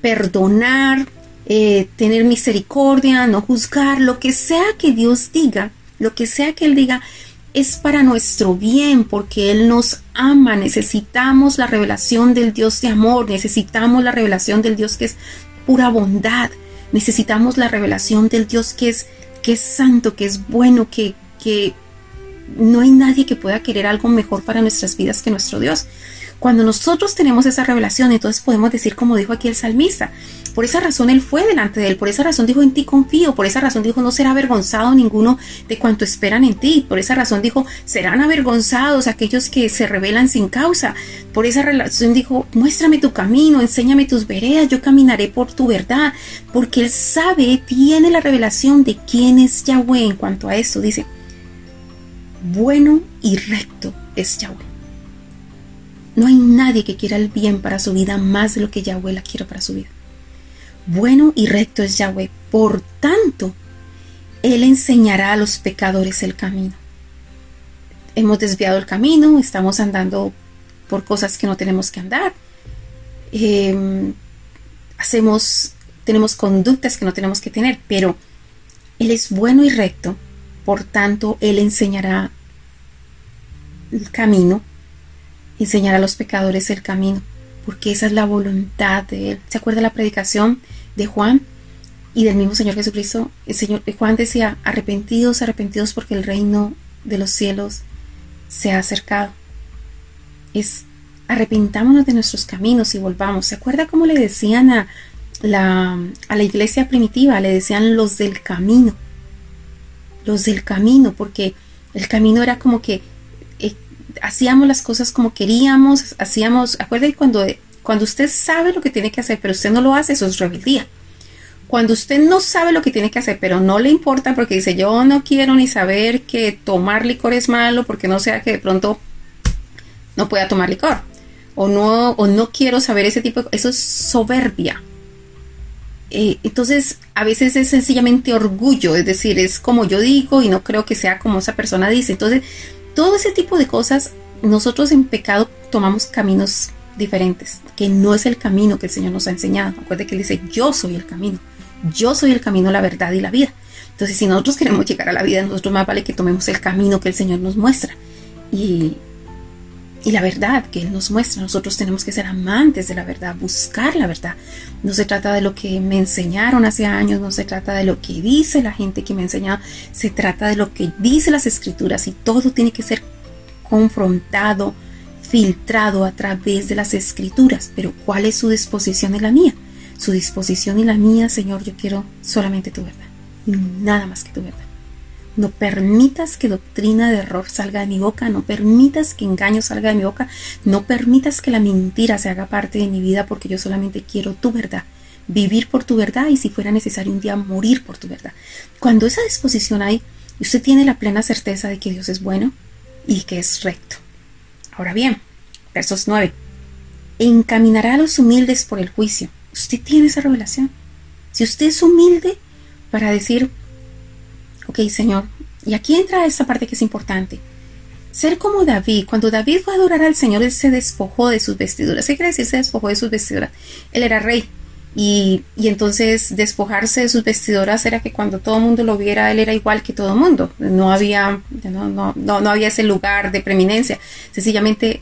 perdonar, 0.01 1.07
eh, 1.45 1.87
tener 1.95 2.23
misericordia, 2.23 3.27
no 3.27 3.41
juzgar, 3.41 3.99
lo 3.99 4.19
que 4.19 4.31
sea 4.31 4.63
que 4.77 4.91
Dios 4.91 5.31
diga, 5.33 5.71
lo 5.99 6.15
que 6.15 6.25
sea 6.25 6.53
que 6.53 6.65
Él 6.65 6.75
diga, 6.75 7.01
es 7.53 7.77
para 7.77 8.01
nuestro 8.01 8.55
bien, 8.55 9.03
porque 9.03 9.51
Él 9.51 9.67
nos 9.67 10.01
ama, 10.13 10.55
necesitamos 10.55 11.57
la 11.57 11.67
revelación 11.67 12.33
del 12.33 12.53
Dios 12.53 12.81
de 12.81 12.87
amor, 12.87 13.29
necesitamos 13.29 14.03
la 14.03 14.11
revelación 14.11 14.61
del 14.61 14.75
Dios 14.75 14.97
que 14.97 15.05
es 15.05 15.15
pura 15.65 15.89
bondad, 15.89 16.49
necesitamos 16.91 17.57
la 17.57 17.67
revelación 17.67 18.29
del 18.29 18.47
Dios 18.47 18.73
que 18.73 18.89
es, 18.89 19.07
que 19.41 19.53
es 19.53 19.59
santo, 19.59 20.15
que 20.15 20.25
es 20.25 20.47
bueno, 20.47 20.87
que, 20.89 21.13
que 21.43 21.73
no 22.57 22.81
hay 22.81 22.91
nadie 22.91 23.25
que 23.25 23.35
pueda 23.35 23.61
querer 23.61 23.85
algo 23.85 24.09
mejor 24.09 24.43
para 24.43 24.61
nuestras 24.61 24.97
vidas 24.97 25.21
que 25.21 25.31
nuestro 25.31 25.59
Dios. 25.59 25.87
Cuando 26.39 26.63
nosotros 26.63 27.15
tenemos 27.15 27.45
esa 27.45 27.63
revelación, 27.63 28.11
entonces 28.11 28.41
podemos 28.41 28.71
decir, 28.71 28.95
como 28.95 29.15
dijo 29.15 29.31
aquí 29.31 29.47
el 29.47 29.55
salmista, 29.55 30.11
por 30.53 30.65
esa 30.65 30.79
razón 30.79 31.09
Él 31.09 31.21
fue 31.21 31.45
delante 31.45 31.79
de 31.79 31.87
Él, 31.87 31.97
por 31.97 32.09
esa 32.09 32.23
razón 32.23 32.45
dijo, 32.45 32.61
en 32.61 32.71
ti 32.71 32.85
confío, 32.85 33.35
por 33.35 33.45
esa 33.45 33.59
razón 33.59 33.83
dijo, 33.83 34.01
no 34.01 34.11
será 34.11 34.31
avergonzado 34.31 34.93
ninguno 34.93 35.37
de 35.67 35.77
cuanto 35.77 36.03
esperan 36.03 36.43
en 36.43 36.55
ti, 36.55 36.85
por 36.87 36.99
esa 36.99 37.15
razón 37.15 37.41
dijo, 37.41 37.65
serán 37.85 38.21
avergonzados 38.21 39.07
aquellos 39.07 39.49
que 39.49 39.69
se 39.69 39.87
rebelan 39.87 40.29
sin 40.29 40.49
causa, 40.49 40.95
por 41.33 41.45
esa 41.45 41.63
razón 41.63 42.13
dijo, 42.13 42.47
muéstrame 42.53 42.99
tu 42.99 43.13
camino, 43.13 43.61
enséñame 43.61 44.05
tus 44.05 44.27
veredas, 44.27 44.69
yo 44.69 44.81
caminaré 44.81 45.27
por 45.27 45.51
tu 45.51 45.67
verdad, 45.67 46.13
porque 46.51 46.81
Él 46.81 46.89
sabe, 46.89 47.61
tiene 47.65 48.11
la 48.11 48.19
revelación 48.19 48.83
de 48.83 48.97
quién 49.09 49.39
es 49.39 49.63
Yahweh 49.63 50.05
en 50.05 50.15
cuanto 50.15 50.47
a 50.47 50.55
esto, 50.55 50.81
dice, 50.81 51.05
bueno 52.43 53.01
y 53.21 53.37
recto 53.37 53.93
es 54.15 54.37
Yahweh. 54.37 54.73
No 56.15 56.27
hay 56.27 56.35
nadie 56.35 56.83
que 56.83 56.95
quiera 56.95 57.17
el 57.17 57.29
bien 57.29 57.61
para 57.61 57.79
su 57.79 57.93
vida 57.93 58.17
más 58.17 58.53
de 58.53 58.61
lo 58.61 58.69
que 58.69 58.83
Yahweh 58.83 59.13
la 59.13 59.23
quiere 59.23 59.45
para 59.45 59.61
su 59.61 59.73
vida. 59.73 59.87
Bueno 60.85 61.33
y 61.35 61.47
recto 61.47 61.83
es 61.83 61.97
Yahweh. 61.97 62.29
Por 62.51 62.81
tanto, 62.99 63.53
Él 64.41 64.63
enseñará 64.63 65.33
a 65.33 65.37
los 65.37 65.57
pecadores 65.57 66.23
el 66.23 66.35
camino. 66.35 66.73
Hemos 68.15 68.39
desviado 68.39 68.77
el 68.77 68.85
camino, 68.85 69.39
estamos 69.39 69.79
andando 69.79 70.33
por 70.87 71.03
cosas 71.03 71.37
que 71.37 71.47
no 71.47 71.57
tenemos 71.57 71.89
que 71.89 71.99
andar. 71.99 72.33
Em, 73.31 74.13
hacemos, 74.97 75.73
tenemos 76.03 76.35
conductas 76.35 76.97
que 76.97 77.05
no 77.05 77.13
tenemos 77.13 77.41
que 77.41 77.49
tener, 77.49 77.79
pero 77.87 78.15
Él 78.99 79.11
es 79.11 79.29
bueno 79.29 79.63
y 79.63 79.69
recto. 79.69 80.15
Por 80.65 80.83
tanto, 80.83 81.37
Él 81.41 81.59
enseñará 81.59 82.31
el 83.91 84.09
camino 84.11 84.61
enseñar 85.59 85.95
a 85.95 85.99
los 85.99 86.15
pecadores 86.15 86.69
el 86.69 86.81
camino, 86.81 87.21
porque 87.65 87.91
esa 87.91 88.05
es 88.05 88.11
la 88.11 88.25
voluntad 88.25 89.03
de 89.03 89.31
Él. 89.31 89.39
¿Se 89.47 89.57
acuerda 89.57 89.81
la 89.81 89.93
predicación 89.93 90.59
de 90.95 91.05
Juan 91.05 91.41
y 92.13 92.25
del 92.25 92.35
mismo 92.35 92.55
Señor 92.55 92.75
Jesucristo? 92.75 93.31
El 93.45 93.55
Señor 93.55 93.83
Juan 93.97 94.15
decía, 94.15 94.57
arrepentidos, 94.63 95.41
arrepentidos 95.41 95.93
porque 95.93 96.15
el 96.15 96.23
reino 96.23 96.73
de 97.03 97.17
los 97.17 97.29
cielos 97.29 97.81
se 98.47 98.71
ha 98.71 98.79
acercado. 98.79 99.31
Es 100.53 100.85
arrepintámonos 101.27 102.05
de 102.05 102.13
nuestros 102.13 102.45
caminos 102.45 102.93
y 102.95 102.99
volvamos. 102.99 103.47
¿Se 103.47 103.55
acuerda 103.55 103.87
cómo 103.87 104.05
le 104.05 104.13
decían 104.13 104.69
a 104.69 104.87
la, 105.41 105.97
a 106.27 106.35
la 106.35 106.43
iglesia 106.43 106.89
primitiva? 106.89 107.39
Le 107.39 107.49
decían 107.49 107.95
los 107.95 108.17
del 108.17 108.41
camino. 108.41 108.95
Los 110.25 110.45
del 110.45 110.63
camino, 110.63 111.13
porque 111.13 111.53
el 111.93 112.07
camino 112.07 112.43
era 112.43 112.59
como 112.59 112.81
que 112.81 113.01
hacíamos 114.21 114.67
las 114.67 114.81
cosas 114.81 115.11
como 115.11 115.33
queríamos, 115.33 116.15
hacíamos, 116.17 116.79
acuérdate 116.79 117.15
cuando, 117.15 117.45
cuando 117.81 118.03
usted 118.03 118.29
sabe 118.29 118.73
lo 118.73 118.81
que 118.81 118.89
tiene 118.89 119.11
que 119.11 119.21
hacer, 119.21 119.39
pero 119.41 119.53
usted 119.53 119.71
no 119.71 119.81
lo 119.81 119.93
hace, 119.93 120.13
eso 120.13 120.25
es 120.25 120.37
rebeldía. 120.37 120.87
Cuando 121.67 121.93
usted 121.93 122.19
no 122.19 122.39
sabe 122.39 122.71
lo 122.71 122.81
que 122.81 122.91
tiene 122.91 123.09
que 123.09 123.19
hacer, 123.19 123.39
pero 123.39 123.59
no 123.59 123.79
le 123.79 123.89
importa 123.89 124.35
porque 124.35 124.55
dice, 124.55 124.75
yo 124.75 125.03
no 125.05 125.23
quiero 125.23 125.55
ni 125.55 125.67
saber 125.67 126.21
que 126.21 126.51
tomar 126.51 127.05
licor 127.05 127.33
es 127.33 127.49
malo, 127.49 127.83
porque 127.83 128.07
no 128.07 128.19
sea 128.19 128.41
que 128.41 128.51
de 128.51 128.59
pronto 128.59 128.99
no 130.15 130.29
pueda 130.29 130.47
tomar 130.47 130.69
licor. 130.69 131.01
O 131.55 131.67
no, 131.67 132.11
o 132.11 132.27
no 132.27 132.51
quiero 132.51 132.79
saber 132.79 133.05
ese 133.05 133.21
tipo 133.21 133.43
de 133.43 133.49
Eso 133.51 133.69
es 133.69 133.79
soberbia. 133.79 134.81
Eh, 136.15 136.37
entonces, 136.43 136.99
a 137.15 137.23
veces 137.23 137.55
es 137.55 137.69
sencillamente 137.69 138.33
orgullo, 138.35 138.95
es 138.95 139.03
decir, 139.03 139.39
es 139.39 139.59
como 139.59 139.85
yo 139.85 139.99
digo 139.99 140.43
y 140.43 140.49
no 140.49 140.63
creo 140.63 140.85
que 140.85 140.93
sea 140.93 141.17
como 141.17 141.39
esa 141.39 141.55
persona 141.55 141.89
dice. 141.89 142.11
Entonces, 142.11 142.43
todo 142.95 143.15
ese 143.15 143.31
tipo 143.31 143.57
de 143.57 143.67
cosas, 143.67 144.11
nosotros 144.41 144.91
en 144.91 145.05
pecado 145.05 145.49
tomamos 145.71 146.05
caminos 146.05 146.69
diferentes, 146.97 147.61
que 147.75 147.89
no 147.89 148.13
es 148.13 148.25
el 148.25 148.37
camino 148.37 148.77
que 148.77 148.87
el 148.87 148.91
Señor 148.91 149.11
nos 149.11 149.27
ha 149.27 149.31
enseñado. 149.31 149.69
Acuérdate 149.71 150.07
que 150.07 150.15
Él 150.15 150.19
dice, 150.21 150.41
yo 150.51 150.73
soy 150.73 150.95
el 150.95 151.05
camino, 151.05 151.39
yo 151.93 152.13
soy 152.15 152.31
el 152.31 152.41
camino, 152.41 152.71
la 152.71 152.81
verdad 152.81 153.11
y 153.11 153.21
la 153.21 153.31
vida. 153.31 153.51
Entonces, 153.91 154.17
si 154.17 154.27
nosotros 154.27 154.57
queremos 154.57 154.85
llegar 154.85 155.09
a 155.09 155.13
la 155.13 155.23
vida, 155.23 155.43
nosotros 155.43 155.73
más 155.73 155.85
vale 155.85 156.03
que 156.03 156.13
tomemos 156.13 156.47
el 156.47 156.59
camino 156.59 156.99
que 156.99 157.09
el 157.09 157.15
Señor 157.15 157.39
nos 157.39 157.55
muestra. 157.55 157.95
Y, 158.51 158.97
y 160.05 160.11
la 160.11 160.21
verdad 160.21 160.65
que 160.65 160.81
Él 160.81 160.91
nos 160.91 161.11
muestra. 161.11 161.41
Nosotros 161.41 161.77
tenemos 161.77 162.03
que 162.03 162.11
ser 162.11 162.25
amantes 162.25 162.87
de 162.87 162.95
la 162.95 163.05
verdad, 163.05 163.35
buscar 163.35 163.95
la 163.95 164.07
verdad. 164.07 164.35
No 164.83 164.93
se 164.93 165.05
trata 165.05 165.33
de 165.33 165.41
lo 165.41 165.55
que 165.55 165.79
me 165.79 165.97
enseñaron 165.97 166.65
hace 166.65 166.85
años, 166.85 167.21
no 167.21 167.31
se 167.31 167.45
trata 167.45 167.73
de 167.73 167.85
lo 167.85 168.01
que 168.01 168.21
dice 168.21 168.61
la 168.61 168.73
gente 168.73 169.03
que 169.03 169.13
me 169.13 169.21
ha 169.21 169.25
enseñado, 169.25 169.61
se 169.91 170.09
trata 170.09 170.47
de 170.47 170.57
lo 170.57 170.73
que 170.73 170.91
dice 170.99 171.31
las 171.31 171.45
escrituras 171.45 172.07
y 172.07 172.11
todo 172.11 172.51
tiene 172.51 172.71
que 172.71 172.83
ser 172.83 173.01
confrontado, 173.69 174.73
filtrado 175.21 176.03
a 176.03 176.11
través 176.11 176.67
de 176.67 176.75
las 176.75 176.93
escrituras. 176.93 177.71
Pero 177.75 177.93
¿cuál 178.05 178.25
es 178.25 178.35
su 178.35 178.49
disposición 178.49 179.15
y 179.15 179.19
la 179.19 179.31
mía? 179.31 179.53
Su 179.97 180.11
disposición 180.11 180.79
y 180.79 180.83
la 180.83 180.95
mía, 180.95 181.29
Señor, 181.29 181.63
yo 181.63 181.73
quiero 181.79 182.03
solamente 182.21 182.71
tu 182.71 182.83
verdad, 182.83 183.07
nada 183.45 184.05
más 184.05 184.25
que 184.25 184.33
tu 184.33 184.41
verdad. 184.41 184.62
No 185.35 185.49
permitas 185.49 186.37
que 186.37 186.47
doctrina 186.47 187.11
de 187.11 187.17
error 187.17 187.49
salga 187.49 187.79
de 187.79 187.87
mi 187.87 187.99
boca, 187.99 188.29
no 188.29 188.43
permitas 188.43 189.15
que 189.15 189.25
engaño 189.25 189.61
salga 189.61 189.89
de 189.89 189.95
mi 189.95 190.03
boca, 190.03 190.27
no 190.63 190.83
permitas 190.83 191.41
que 191.41 191.49
la 191.49 191.59
mentira 191.59 192.19
se 192.19 192.29
haga 192.29 192.45
parte 192.45 192.77
de 192.79 192.87
mi 192.87 193.01
vida 193.01 193.25
porque 193.25 193.49
yo 193.49 193.57
solamente 193.57 194.03
quiero 194.03 194.33
tu 194.33 194.51
verdad, 194.51 194.83
vivir 195.27 195.69
por 195.69 195.83
tu 195.83 195.95
verdad 195.95 196.27
y 196.27 196.37
si 196.37 196.49
fuera 196.49 196.71
necesario 196.71 197.11
un 197.11 197.19
día 197.19 197.35
morir 197.35 197.83
por 197.83 197.97
tu 197.97 198.07
verdad. 198.07 198.33
Cuando 198.79 199.07
esa 199.07 199.21
disposición 199.23 199.81
hay, 199.81 200.03
usted 200.39 200.61
tiene 200.61 200.85
la 200.85 200.99
plena 200.99 201.23
certeza 201.23 201.67
de 201.67 201.79
que 201.79 201.91
Dios 201.91 202.09
es 202.09 202.21
bueno 202.21 202.53
y 203.07 203.21
que 203.21 203.39
es 203.39 203.63
recto. 203.63 203.95
Ahora 204.71 204.93
bien, 204.93 205.19
versos 205.73 206.07
9. 206.07 206.31
Encaminará 207.19 207.95
a 207.95 207.97
los 207.97 208.19
humildes 208.19 208.65
por 208.65 208.79
el 208.79 208.89
juicio. 208.89 209.29
Usted 209.51 209.79
tiene 209.81 210.07
esa 210.07 210.21
revelación. 210.21 210.69
Si 211.31 211.43
usted 211.43 211.67
es 211.67 211.81
humilde 211.81 212.37
para 212.91 213.11
decir, 213.11 213.49
Ok, 214.73 214.89
Señor. 214.89 215.25
Y 215.67 215.75
aquí 215.75 215.93
entra 215.95 216.25
esta 216.25 216.47
parte 216.47 216.65
que 216.65 216.73
es 216.73 216.81
importante. 216.81 217.39
Ser 218.11 218.39
como 218.39 218.65
David. 218.65 219.05
Cuando 219.07 219.29
David 219.29 219.59
fue 219.63 219.73
a 219.73 219.77
adorar 219.77 220.01
al 220.01 220.15
Señor, 220.15 220.41
él 220.41 220.51
se 220.51 220.71
despojó 220.71 221.29
de 221.29 221.39
sus 221.39 221.57
vestiduras. 221.57 222.07
¿Qué 222.07 222.15
quiere 222.15 222.29
decir? 222.29 222.47
Se 222.47 222.57
despojó 222.57 222.87
de 222.87 222.95
sus 222.95 223.11
vestiduras. 223.11 223.51
Él 223.91 224.01
era 224.01 224.19
rey. 224.19 224.49
Y, 224.95 225.43
y, 225.55 225.67
entonces 225.67 226.35
despojarse 226.35 227.01
de 227.01 227.09
sus 227.09 227.23
vestiduras 227.23 227.85
era 227.85 227.99
que 227.99 228.11
cuando 228.11 228.39
todo 228.39 228.57
el 228.57 228.63
mundo 228.63 228.83
lo 228.83 228.97
viera, 228.97 229.31
él 229.31 229.39
era 229.39 229.53
igual 229.53 229.83
que 229.83 229.93
todo 229.93 230.13
el 230.13 230.19
mundo. 230.19 230.51
No 230.57 230.91
había, 230.91 231.41
no, 231.63 231.89
no, 231.89 232.13
no, 232.15 232.41
no 232.41 232.49
había 232.49 232.69
ese 232.69 232.81
lugar 232.81 233.31
de 233.31 233.41
preeminencia. 233.41 233.99
Sencillamente 234.31 235.01